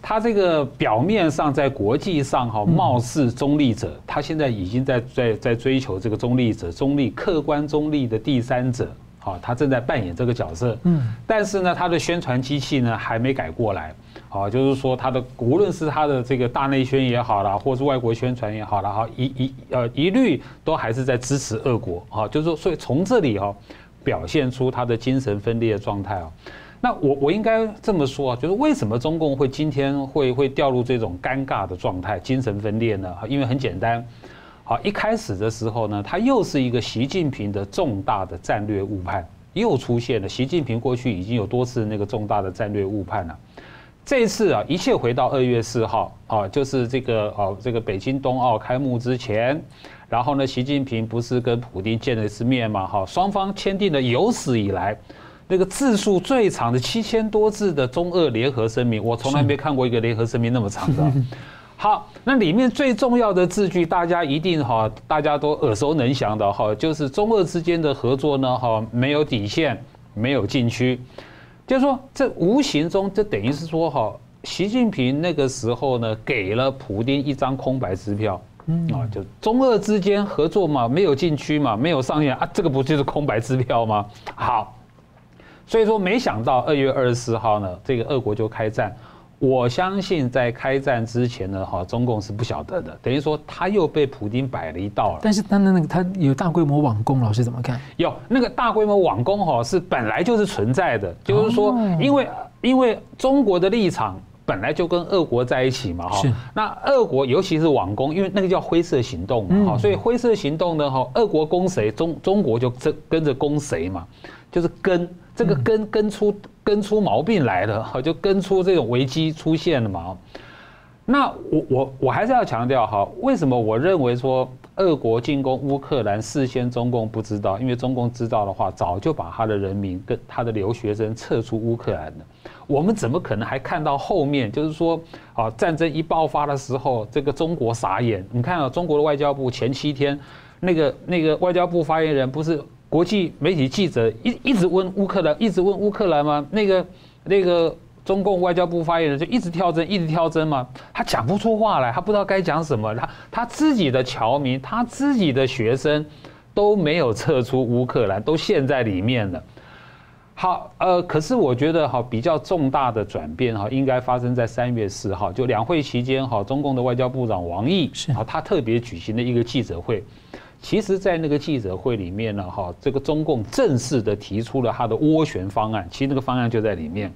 [0.00, 13.94] 他这个表面上在国际上哈貌似中立者，他现在已经在在在追求这个中立者、中立、客观中立的第三者，好，他正在扮演这个角色，嗯，但是呢，他的宣传机器呢还没改过来。
[14.40, 23.54] 啊，就是说他的无论是他的这个大内宣也好啦，或是外国宣传也好啦，哈，一一呃一律都还是在支持俄国啊，就是说，所以从这里哈
[24.04, 26.30] 表现出他的精神分裂状态啊。
[26.78, 33.12] 那我我应该这么说啊，就是为什么中共会今天会会掉入这种尴尬的状态，精神分裂呢？
[33.28, 34.06] 因为很简单，
[34.62, 40.28] 好，一开始的时候呢，他又是一个习近平的重大的战略误判，又出现了。
[40.28, 43.38] 习近平过去已经有多次那个重大的战略误判了。
[44.06, 49.60] 这一次啊，一切回到二月四号啊，就是这个啊，这个北京冬奥开幕之前，
[50.08, 52.86] 然后呢，习近平不是跟普京见了一次面嘛？
[52.86, 54.96] 哈，双方签订了有史以来
[55.48, 61.12] 那个字数最长的七千多字的中俄联合声明，我从来没看过一个联合声明那么长的。
[61.76, 69.76] 好，那里面最重要的字句，大家一定哈，大家都耳熟能详的哈，就是中俄之间的合作呢，哈，没有底线，
[70.14, 71.00] 没有禁区。
[71.66, 74.14] 就是说，这无形中这等于是说，哈，
[74.44, 84.06] 习近平那个时候呢，给了普京一张空白支票，嗯啊，就中俄之间合作嘛，没有禁区嘛，没有上限啊，这个不就是空白支票吗？
[84.34, 84.76] 好，
[85.66, 88.94] 所以说没想到二月二十四号呢，这个俄国就开战。
[89.38, 95.20] 我相信在开战之前呢，哈，中共是不晓得的，等于说他又被普京摆了一道了。
[95.22, 97.78] 但是他的那个他有大规模网攻，老师怎么看？
[97.96, 102.28] 有那个大规模网攻哈，是本来就是存在的，就是说，因为
[102.62, 106.16] 因为中国的立场本来就跟俄国在一起嘛，哈。
[106.22, 106.32] 是。
[106.54, 114.06] 那俄国尤其是网攻，因为那个叫灰色行动嘛，哈，所以灰色行动呢，哈，俄国攻谁，中中国就跟跟着攻谁嘛，
[114.50, 115.08] 就是跟。
[115.36, 116.34] 这个跟跟出
[116.66, 120.18] 跟出毛病来了，哈， 就跟出这种危机出现了嘛。
[121.04, 127.56] 那我我我还是要强调哈，为什么我认为说俄国进攻乌克兰事先中共不知道？
[127.60, 132.24] 因为中共知道的话，早就把他的人民跟他的留学生撤出乌克兰了。
[132.66, 134.50] 我们怎么可能还看到后面？
[134.50, 135.00] 就是说，
[135.34, 138.26] 啊，战争一爆发的时候，这个中国傻眼。
[138.32, 140.18] 你看啊，中国的外交部前七天，
[140.58, 142.60] 那个那个外交部发言人不是。
[142.96, 146.46] 国际媒体记者一一直问乌克兰，一直问乌克兰吗？
[146.50, 146.86] 那个
[147.24, 147.76] 那个
[148.06, 152.94] 中共外交部发言人就一直跳针，一直跳针嘛，他讲不出话来，他不知道该讲什么。
[152.94, 156.02] 他他自己的侨民，他自己的学生
[156.54, 159.44] 都没有撤出乌克兰，都陷在里面了。
[160.32, 170.02] 好，呃，可是我觉得哈，比较重大的转变哈，应该发生在三月四号，就两会期间哈，中共的外交部长王毅是啊，他特别举行了一个记者会。
[170.60, 175.86] 其实，在那个记者会里面呢，哈，这个中共正式的提出了他的斡旋方案。
[175.90, 177.12] 其实那个方案就在里面，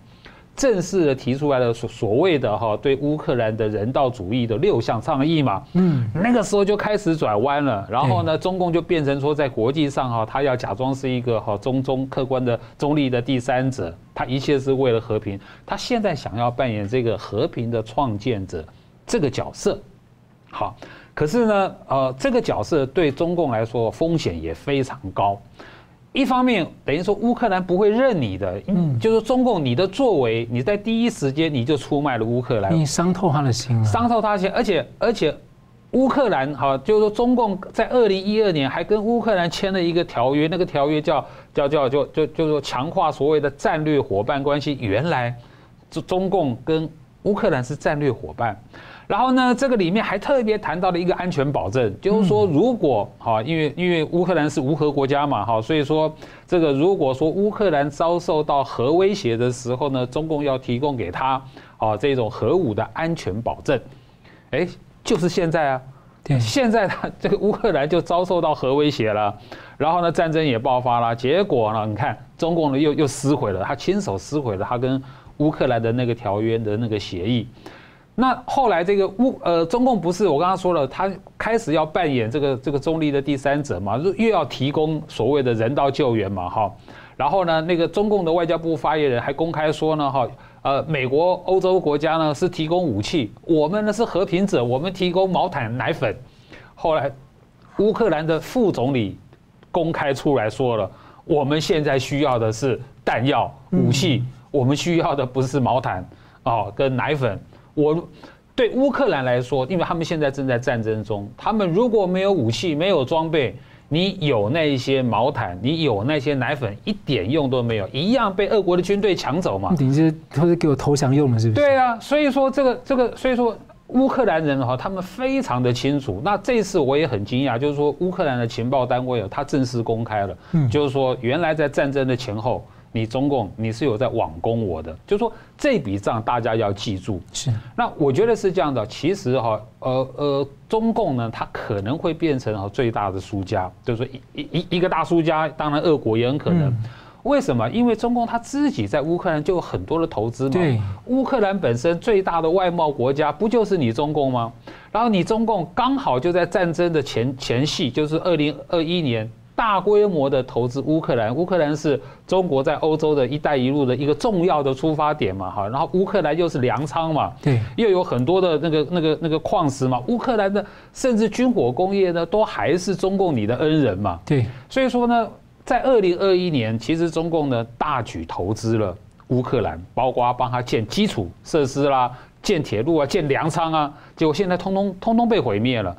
[0.55, 5.65] 正式的提出来了所所谓的哈对乌克兰的人道主义的六项倡议嘛。
[5.73, 7.85] 嗯，那个时候就开始转弯了。
[7.91, 15.41] 然后呢，中共就变成说，在国际上哈，他要假装是一个哈中中客观的中立的第三者，他一切是为了和平。
[15.67, 18.65] 他现在想要扮演这个和平的创建者
[19.07, 19.81] 这个角色，
[20.51, 20.77] 好。
[21.21, 25.39] 可是呢，呃，这个角色对中共来说风险也非常高。
[26.15, 34.51] 一方面等于说乌克兰不会认你的，嗯，就是中共你的作为，你在第一时间你就出卖了乌克兰，你伤透他的心了，伤透他的心。
[34.55, 35.37] 而且而且，
[35.91, 44.79] 乌克兰哈，就是说中共在二零一二年还跟乌克兰签了一个条约，那个条约叫叫叫就就就是说强化所谓的战略伙伴关系。
[44.81, 45.37] 原来
[45.91, 46.89] 中中共跟
[47.25, 48.59] 乌克兰是战略伙伴。
[49.11, 56.15] 然后呢，这个里面还特别谈到了一个安全保证，就是说，如果哈，因为因为乌克兰是无核国家嘛，哈，所以说
[56.47, 61.43] 这个如果说乌克兰遭受到核威胁的时候呢，中共要提供给他
[61.79, 63.81] 啊这种核武的安全保证，
[64.51, 64.65] 哎，
[65.03, 65.83] 就是现在啊，
[66.39, 69.37] 现在他这个乌克兰就遭受到核威胁了，
[69.77, 75.03] 然后呢，战争也爆发了，结果呢，你看中共呢又又撕毁了，他亲手撕毁了他跟
[75.39, 77.49] 乌克兰的那个条约的那个协议。
[78.21, 86.71] 那后来这个乌呃中共不是我刚刚说了，他开始要扮演这个这个中立的第三者嘛，又要提供所谓的人道救援嘛哈，
[87.17, 90.29] 然后呢那个中共的外交部发言人还公开说呢哈，
[90.61, 96.15] 呃美国欧洲国家呢是提供武器，我们呢是和平者，我们提供毛毯奶粉。
[96.75, 97.11] 后来
[97.79, 99.19] 乌克兰的副总理
[99.71, 100.91] 公开出来说了，
[101.25, 106.07] 我们现在需要的是弹药武器，我们需要的不是毛毯
[106.43, 107.41] 哦跟奶粉。
[107.75, 108.09] 我
[108.55, 113.57] 对乌克兰来说，因为他们现在正在战争中，他们如果没有武器、没有装备，
[113.89, 119.75] 你有那一些毛毯，你有那些奶粉，一点用都没有，一样被俄国的军队抢走嘛。
[119.79, 121.61] 你是都是给我投降用的，是不是？
[121.61, 123.57] 对啊，所以说这个这个，所以说
[123.89, 126.21] 乌克兰人哈，他们非常的清楚。
[126.23, 132.65] 那这次我也很惊讶，就是说乌克兰的情报单位啊，他正式公开了，嗯就是说原来在战争的前后。
[132.93, 137.21] 你中共你是有在网攻我的，就是说这笔账大家要记住。
[137.33, 146.69] 是，那我觉得是这样的，其实哈，呃呃，中共呢，它可能会变成哈最大的输家，就是说一一一个大输家，当然俄国也很可能。
[146.69, 146.85] 嗯
[147.23, 147.69] 为什么？
[147.69, 150.53] 因为中共他自己在乌克兰就有很多的投资嘛。
[150.53, 150.81] 对。
[151.05, 154.51] 乌克兰本身最大的外贸国家不就是你中共吗？
[154.91, 159.31] 然后你中共刚好就在战争的前前戏，就是二零二一年
[159.61, 161.37] 大规模的投资乌克兰。
[161.37, 165.69] 乌克兰是中国在欧洲的一带一路的一个重要的出发点嘛，哈。
[165.69, 170.03] 然后乌克兰又是粮仓嘛，对，又有很多的那个那个那个矿石嘛。
[170.07, 174.19] 乌克兰的甚至军火工业呢，都还是中共你的恩人嘛。
[174.25, 174.47] 对。
[174.71, 175.29] 所以说呢。
[175.63, 178.97] 在二零二一年，其实中共呢大举投资了
[179.29, 182.11] 乌克兰，包括帮他建基础设施啦、
[182.43, 185.97] 建铁路啊、建粮仓啊，结果现在通通通通被毁灭了。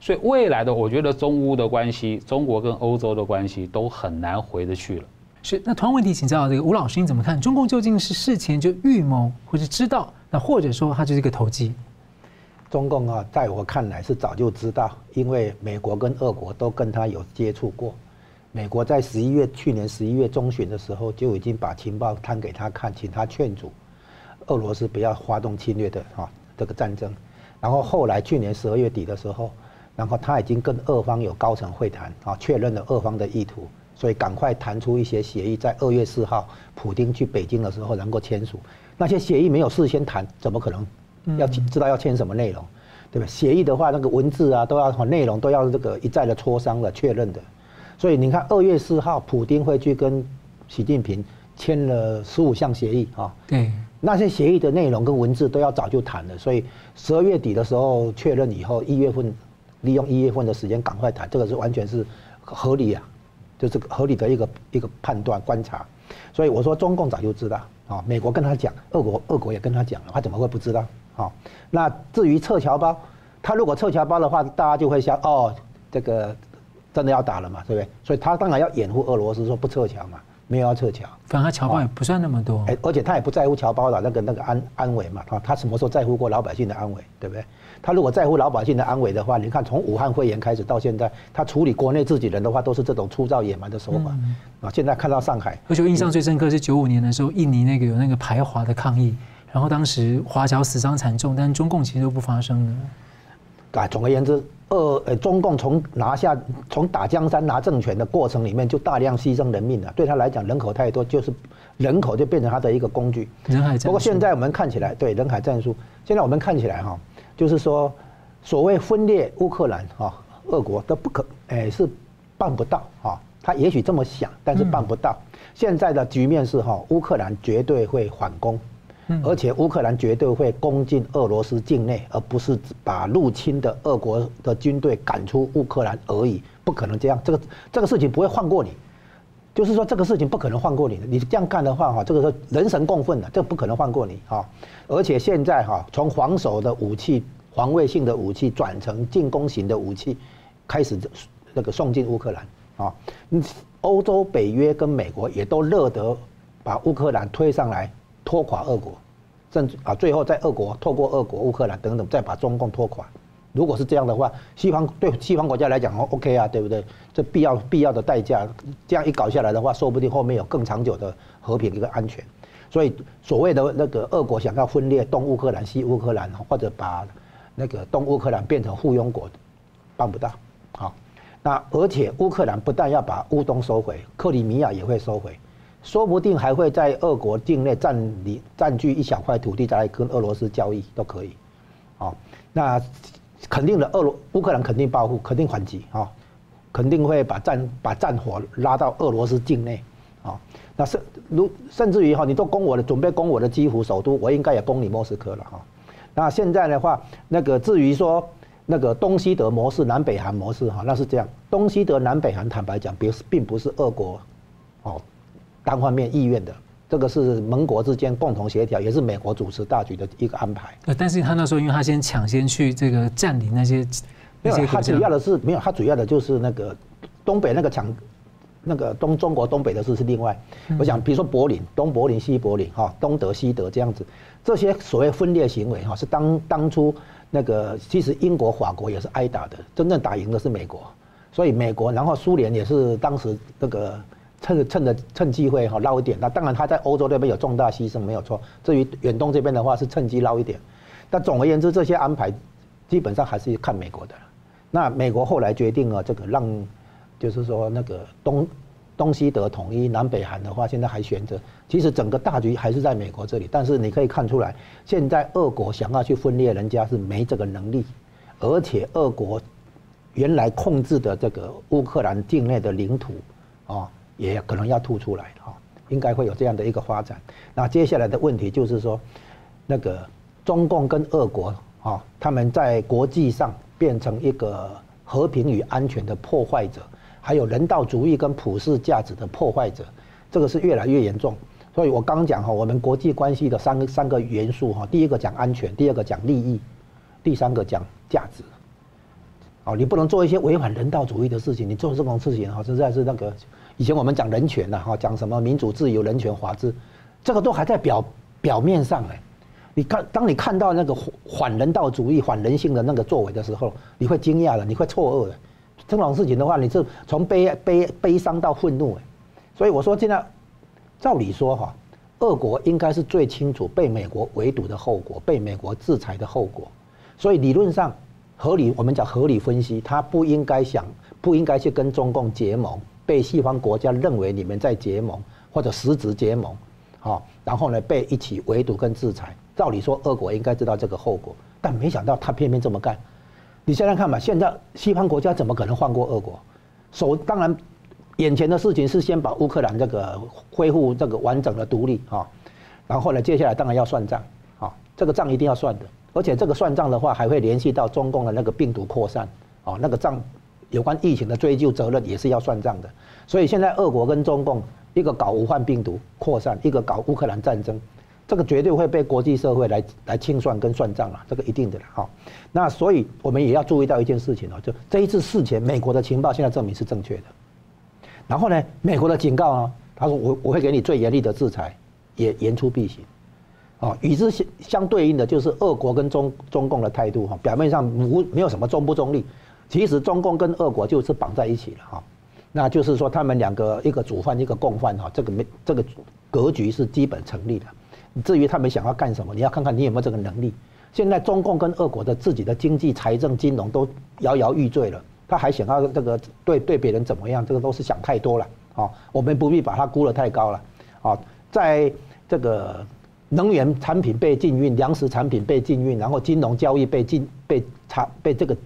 [0.00, 5.04] 所以未来的，我觉得中乌的关系，中国跟欧洲的关系都很难回得去了。
[5.42, 7.38] 是，那同样问题请教这个吴老师，你怎么看？
[7.40, 11.74] 中共究竟是事前就预谋，或是知道，那或者说他就是一个投机？
[12.70, 17.94] 中共啊，在我看来是早就知道，因为美国跟俄国都跟他有接触过。
[18.52, 23.72] 美国在十一月，去年十一月中旬的时候就已经把情报摊给他看，请他劝阻
[24.46, 27.14] 俄罗斯不要发动侵略的哈这个战争。
[27.60, 29.50] 然后后来去年十二月底的时候，
[29.96, 38.58] 然后他已经跟俄方有高层会谈啊，确认了俄方的意图，所以赶快谈出一些协议，在二月四号普京去北京的时候能够签署。
[38.96, 42.64] 那些协议没有事先谈，怎么可能要知道要签什么内容，
[43.10, 43.26] 对吧？
[43.26, 47.40] 协议的话，那个文字啊都要内容都要这个一再的磋商的确认的。
[47.98, 50.26] 所以你看，二月四号，普京会去跟
[50.68, 51.22] 习近平
[51.56, 53.34] 签了十五项协议啊。
[53.46, 53.70] 对，
[54.00, 56.38] 那些协议的内容跟文字都要早就谈了。
[56.38, 56.64] 所以
[56.94, 59.34] 十二月底的时候确认以后，一月份
[59.82, 62.06] 利用一月份的时间赶快谈，这个是完全是
[62.44, 63.02] 合理啊，
[63.58, 65.84] 就是合理的一个一个判断观察。
[66.32, 70.84] 所以我说中共早就知道啊，美国跟他讲，俄国俄国也跟他讲了，他怎么会不知道？
[71.16, 71.30] 啊，
[71.70, 72.98] 那至于撤侨包，
[73.42, 75.54] 他如果撤侨包的话，大家就会想哦，
[75.90, 76.36] 这个。
[76.92, 77.88] 真的要打了嘛，对不对？
[78.02, 80.18] 所以他当然要掩护俄罗斯，说不撤侨嘛，
[80.48, 81.06] 没有要撤侨。
[81.26, 87.44] 反正他侨包也不算那么多，哎，而且他也不在乎侨包的那个那个安安危嘛，他他什么时候在乎过老百姓的安危，对不对？
[87.82, 94.14] 他如果在乎老百姓的安危的话，你看从武汉肺炎开始到现在，他处理国内自己人的话，都是这种粗糙野蛮的手法
[94.60, 94.70] 啊。
[94.70, 99.14] 现在看到上海，而且我印象最深刻是九五年的时候，印尼那个有那个排华的抗议，
[99.52, 103.80] 然后当时华侨死伤惨重，但是中共其实都不发声的。
[103.80, 104.42] 啊，总而言之。
[104.68, 109.92] 呃，呃，中共从拿下、从打江山、拿政权的过程里面，就大量牺牲人命了。
[109.96, 111.32] 对他来讲，人口太多，就是
[111.76, 113.28] 人口就变成他的一个工具。
[113.46, 113.88] 人海战术。
[113.88, 115.74] 不过现在我们看起来，对人海战术，
[116.04, 116.96] 现在我们看起来哈，
[117.40, 117.90] 就是说，
[118.42, 120.12] 所谓分裂乌克兰哈，
[120.48, 121.88] 俄国都不可，哎，是
[122.36, 123.18] 办不到哈。
[123.42, 125.16] 他也许这么想，但是办不到。
[125.54, 128.60] 现在的局面是哈，乌克兰绝对会反攻。
[129.24, 137.18] 而且乌克兰绝对会攻进俄罗斯境内，而不是把入侵的俄国的军队赶出乌克兰而已，不可能这样。
[137.24, 137.40] 这个
[137.72, 138.70] 这个事情不会放过你，
[139.54, 141.06] 就是说这个事情不可能放过你的。
[141.06, 144.48] 你这样干的话，哈，这个是人神共愤的，这不可能放过你哈。
[144.88, 147.24] 而且现在哈，从防守的武器、
[147.54, 150.16] 防卫性的武器转成进攻型的武器，
[150.66, 150.98] 开始
[151.52, 152.46] 那个送进乌克兰
[152.76, 152.94] 啊。
[153.80, 156.16] 欧洲、北约跟美国也都乐得
[156.62, 157.90] 把乌克兰推上来。
[158.22, 158.92] 拖垮俄国，
[159.50, 163.04] 甚至啊，最后在俄国透过俄国、乌克兰等等，再把中共拖垮。
[163.52, 166.84] 如果是这样的话，西方对西方国家来讲，OK 啊，对不对？
[167.12, 168.46] 这必要必要的代价，
[168.86, 172.24] 这样一搞下来的话，说不定后面有更长久的和平一个安全。
[172.70, 177.04] 所以所谓的那个俄国想要分裂东乌克兰、西乌克兰，或者把
[177.56, 179.28] 那个东乌克兰变成附庸国，
[179.96, 180.30] 办不到。
[180.72, 180.94] 好，
[181.42, 185.36] 那而且乌克兰不但要把乌东收回，克里米亚也会收回。
[185.82, 191.34] 说不定还会在俄国境内占领、占据一小块土地，再来跟俄罗斯交易都可以。
[191.98, 192.14] 哦，
[192.52, 192.80] 那
[193.48, 196.10] 肯定的，俄罗乌克兰肯定报复，肯定反击啊，
[196.72, 199.82] 肯定会把战把战火拉到俄罗斯境内
[200.22, 200.38] 啊。
[200.76, 205.60] 那甚如甚至于哈，你都攻我的，准备攻我的基辅首都，我应该也攻你莫斯科了哈。
[206.14, 208.26] 那现在的话，那个至于说
[208.66, 214.20] 那个东西德模式、南北韩模式哈，那是这样，东西德、南北韩坦白讲，别并不是俄国
[214.82, 215.00] 哦。
[215.62, 216.54] 单方面意愿的，
[216.90, 220.76] 这个是盟国之间共同协调，也是美国主持大局的一个安排。
[220.86, 223.86] 呃，但是他那时候，因为他先抢先去这个占领那些，
[224.42, 226.76] 没有，他主要的是没有，他主要的就是那个
[227.24, 227.86] 东北那个抢，
[228.64, 230.36] 那个东中国东北的事是另外。
[230.80, 234.04] 我想，比如说柏林，东柏林、西柏林，哈，东德、西德这样子，
[234.44, 236.92] 这些所谓分裂行为，哈，是当当初
[237.30, 240.82] 那个其实英国、法国也是挨打的，真正打赢的是美国，
[241.30, 243.96] 所以美国，然后苏联也是当时那个。
[244.40, 246.18] 趁着趁着趁机会哈捞一点。
[246.20, 248.40] 那当然他在欧洲那边有重大牺牲没有错。
[248.64, 250.58] 至于远东这边的话是趁机捞一点。
[251.08, 252.32] 但总而言之，这些安排
[252.88, 254.14] 基本上还是看美国的。
[254.70, 256.66] 那美国后来决定了这个让，
[257.18, 258.46] 就是说那个东。
[258.96, 261.40] 东西德统一，南北韩的话，现在还悬着。
[261.70, 267.82] 其实整个大局还是在美国这里，但是你可以看出来，现在俄国想要去分裂人家是没这个能力，
[268.40, 269.40] 而且俄国
[270.12, 273.14] 原来控制的这个乌克兰境内的领土
[273.66, 275.54] 啊，也可能要吐出来哈，
[275.88, 277.18] 应该会有这样的一个发展。
[277.54, 279.00] 那接下来的问题就是说，
[279.66, 279.98] 那个
[280.44, 284.70] 中共跟俄国啊，他们在国际上变成一个
[285.04, 286.82] 和平与安全的破坏者。
[287.22, 289.84] 还有人道主义跟普世价值的破坏者，
[290.30, 291.34] 这个是越来越严重。
[291.74, 296.60] 所以我刚讲哈，我们国际关系的三个三个元素哈，第一个讲安全，第二个讲利益，
[297.22, 298.42] 第三个讲价值。
[299.64, 303.32] 哦，你不能做一些违反人道主义的事情，你做这种事情哈，实在是那个
[303.80, 306.70] 以前我们讲人权呐哈，讲什么民主、自由、人权、法治，
[307.24, 308.04] 这个都还在表
[308.42, 309.18] 表面上哎。
[309.72, 310.94] 你看，当你看到那个
[311.38, 315.34] 反人道主义、反人性的那个作为的时候，你会惊讶的，你会错愕的。
[315.88, 319.02] 这种事情的话，你是从悲悲悲伤到愤怒哎，
[319.56, 320.22] 所以我说现在，
[321.00, 321.74] 照理说哈，
[322.18, 326.70] 俄国应该是最清楚被美国围堵的后果，被美国制裁的后果，
[327.16, 327.96] 所以理论上
[328.36, 330.84] 合理，我们讲合理分析，他不应该想，
[331.22, 332.78] 不应该去跟中共结盟，
[333.10, 336.56] 被西方国家认为你们在结盟或者实质结盟，
[337.00, 342.96] 好，然后呢被一起围堵跟制裁，照理说俄国应该知道这个后果，但没想到他偏偏这么干。
[343.64, 346.38] 你现在看吧，现在西方国家怎么可能放过俄国？
[346.92, 347.56] 首当然，
[348.18, 350.16] 眼前的事情是先把乌克兰这个
[350.52, 352.24] 恢复这个完整的独立啊，
[352.86, 354.22] 然后呢，接下来当然要算账
[354.60, 359.28] 啊，这个账一定要算的，而且这个算账的话还会联系到中共的那个病毒扩散
[359.64, 360.22] 啊，那个账
[360.70, 362.88] 有关疫情的追究责任也是要算账的。
[363.26, 364.62] 所以现在俄国跟中共
[364.94, 367.80] 一个搞武汉病毒扩散，一个搞乌克兰战争。
[368.26, 372.08] 这个绝对会被国际社会来来清算跟算账了，这个一定的了哈。
[372.52, 377.22] 那所以我们也要注意到一件事情哦，就这一次事前，美国的情报现在证明是正确的。
[378.28, 381.76] 然后呢，美国的警告啊，他说我我会给你最严厉的制裁，
[382.14, 383.04] 也言出必行。
[383.80, 389.24] 啊，与之相相对应的就是俄国跟中中共的态度哈，表面上无没有什么中不中立，
[389.70, 392.02] 其实中共跟俄国就是绑在一起了哈。
[392.52, 395.82] 那就是说他们两个一个主犯一个共犯哈，这个没这个
[396.30, 397.66] 格局是基本成立的。
[398.24, 400.52] 至于他们想要干什么，你要看看你有没有这个能力。
[400.92, 407.46] 现在中共跟俄国的自己的经济、财政、金融都摇摇欲坠了，他还想要这个对对别人怎么样？
[407.46, 408.90] 这个都是想太多了啊！
[409.12, 410.60] 我们不必把它估得太高了
[411.02, 411.16] 啊！
[411.52, 411.92] 在
[412.28, 412.84] 这个
[413.28, 418.56] 能源产品被禁运、粮食产品被禁运，然后金融交易被禁、被查、被这个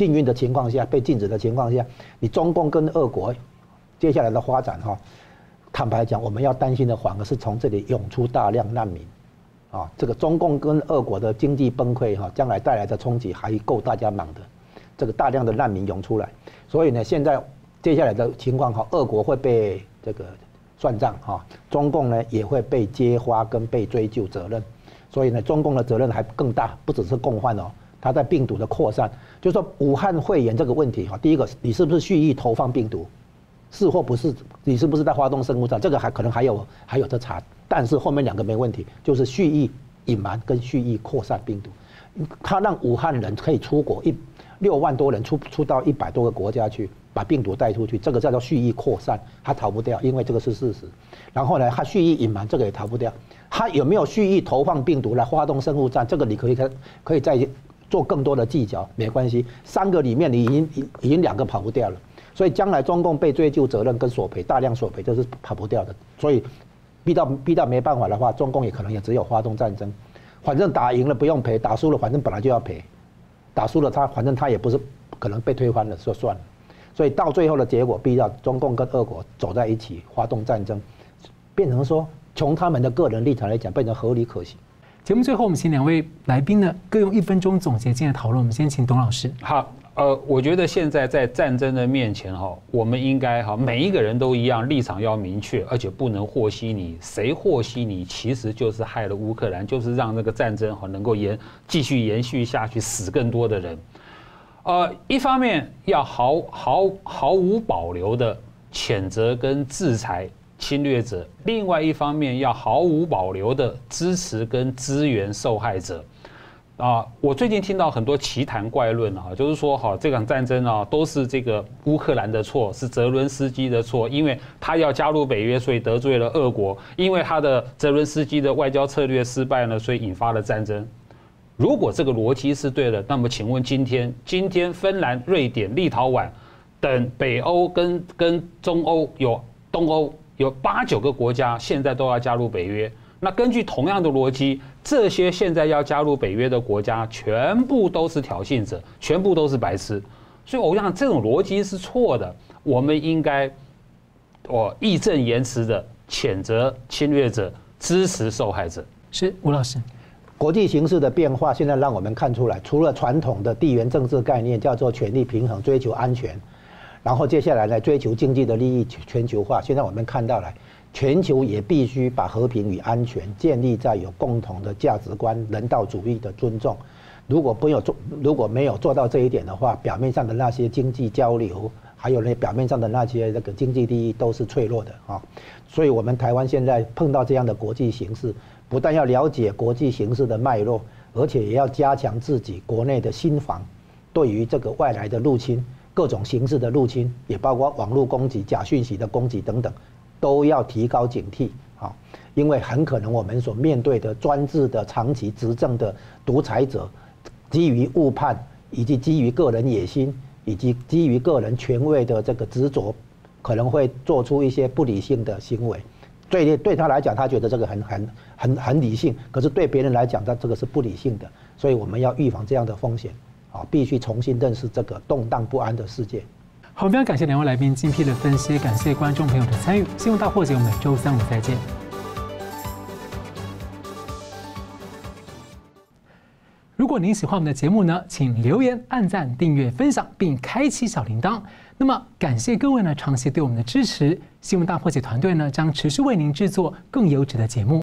[0.00, 1.84] 禁运的情况下，被禁止的情况下，
[2.18, 3.34] 你中共跟俄国
[3.98, 4.96] 接下来的发展哈？
[5.70, 9.06] 坦白讲，我们要担心的反而是从这里涌出大量难民，
[9.70, 14.40] 啊，这个中共跟俄国的经济崩溃哈，将来带来的冲击还够大家忙的，
[14.96, 16.30] 这个大量的难民涌出来，
[16.66, 17.38] 所以呢，现在
[17.82, 20.24] 接下来的情况哈，俄国会被这个
[20.78, 24.64] 算账哈，中共呢也会被揭发跟被追究责任，
[25.10, 27.70] 所以呢，中共的责任还更大，不只是共犯哦，
[28.00, 33.06] 他在病毒的扩散，就是说武汉肺炎这个问题哈，第一个你是不是蓄意投放病毒？
[33.70, 34.34] 是或不是？
[34.64, 35.80] 你是不是在发动生物战？
[35.80, 39.70] 这个还可能还有还有得查，但是后面两个没问题，就是蓄意
[40.06, 41.70] 隐瞒跟蓄意扩散病毒。
[42.42, 44.12] 他让武汉人可以出国一
[44.58, 50.80] 六万多人出出到一百多个国家去，把病毒带出去，这个叫做蓄意扩散，他逃不掉，因为这个是事实。
[51.32, 53.12] 然后呢，他蓄意隐瞒，这个也逃不掉。
[53.48, 56.04] 他有没有蓄意投放病毒来发动生物战？
[56.04, 56.70] 这个你可以可
[57.04, 57.36] 可以再
[57.90, 59.44] 做更多的计较，没关系。
[59.64, 60.70] 三个里面你已经
[61.00, 61.96] 已经两个跑不掉了。
[62.32, 65.94] 所以将来中共被追究责任跟索赔，大量索赔这是跑不掉的。
[66.18, 66.42] 所以
[67.04, 69.92] 逼到逼到没办法的话，中共也可能也只有发动战争。
[70.42, 72.82] 反正打赢了不用赔，打输了反正本来就要赔。
[73.52, 74.80] 打输了他反正他也不是
[75.18, 76.40] 可能被推翻了，说算了。
[76.94, 80.80] 所以到最后的结果，逼到中共跟俄国走在一起发动战争，
[81.54, 84.56] 变成说从他们的个人立场来讲，变成合理可行。
[85.02, 88.38] 节目最后，我们请两位来宾呢各用一分钟总结今天的讨论。
[88.38, 89.32] 我们先请董老师。
[89.40, 89.72] 好。
[89.94, 96.96] 呃，我觉得现在在战争的面前哈，我们应该哈每一个人都一样，立场要明确，而且不能和稀泥。
[97.02, 103.78] 谁和稀泥，其实就是害了乌克兰，就是让那个战争哈能够延继续延续下去，死更多的人。
[104.62, 108.34] 呃，一方面要毫毫毫无保留的
[108.72, 110.26] 谴责跟制裁
[110.60, 116.04] 侵略者，另外一方面要毫无保留的支持跟支援受害者。
[116.76, 130.86] 啊，我最近听到很多奇谈怪论啊，就是说哈，这场战争啊都是这个乌克兰的错，是泽伦斯基的错，因为他要加入北约，所以得罪了俄国，因为他的泽伦斯基的外交策略失败了，所以引发了战争。
[131.56, 136.30] 如果这个逻辑是对的，那么请问今天，今天芬兰、瑞典、立陶宛
[136.80, 139.38] 等北欧跟跟中欧有
[139.70, 142.90] 东欧有八九个国家，现在都要加入北约。
[143.20, 150.02] 那根据同样的逻辑，这些现在要加入北约的国家，全部都是挑衅者，全部都是白痴。
[150.46, 152.34] 所以我想这种逻辑是错的。
[152.62, 153.50] 我们应该，
[154.48, 158.82] 我义正言辞的谴责侵略者，支持受害者。
[159.10, 159.78] 是吴老师。
[160.38, 166.40] 国际形势的变化，现在让我们看出来，除了传统的地缘政治概念叫做权力平衡、追求安全，
[167.02, 169.60] 然后接下来来追求经济的利益、全球化。
[169.60, 170.52] 现在我们看到了，
[170.92, 176.76] 全球也必须把和平与安全建立在有共同的价值观、人道主义的尊重。
[177.26, 185.22] 如果没有做，如果没有做到这一点的话，表面上的那些经济交流，还有那表面上的那些那个经济利益都是脆弱的啊。
[185.68, 188.34] 所以，我们台湾现在碰到这样的国际形势。
[188.68, 190.80] 不但要了解国际形势的脉络，
[191.12, 193.60] 而且也要加强自己国内的心防，
[194.12, 195.64] 对于这个外来的入侵、
[196.00, 199.70] 各种形式的入侵，也包括网络攻击、假讯息的攻击等等，
[200.18, 201.94] 都要提高警惕啊！
[202.32, 205.94] 因为很可能我们所面对的专制的长期执政的
[206.24, 206.88] 独裁者，
[207.50, 212.94] 基于误判，以及基于个人野心，以及基于个人权位的这个执着，
[213.42, 215.78] 可能会做出一些不理性的行为。
[216.30, 223.12] 对对他来讲，他觉得这个很很很很理性，可是对别人来讲，他这个是不理性的，所以我们要预防这样的风险，
[223.52, 226.24] 啊，必须重新认识这个动荡不安的世界。
[226.72, 229.84] 好，非常感谢两位来宾精辟的分析，感谢观众朋友的参与。
[229.98, 231.56] 新闻大破解，我们周三五再见。
[236.76, 241.38] 如果您喜欢我们的节目呢，请留言、按赞、订阅、分享，并开启小铃铛。
[241.76, 244.18] 那么，感谢各位呢长期对我们的支持。
[244.40, 247.78] 新闻大破解团队呢将持续为您制作更优质的节目。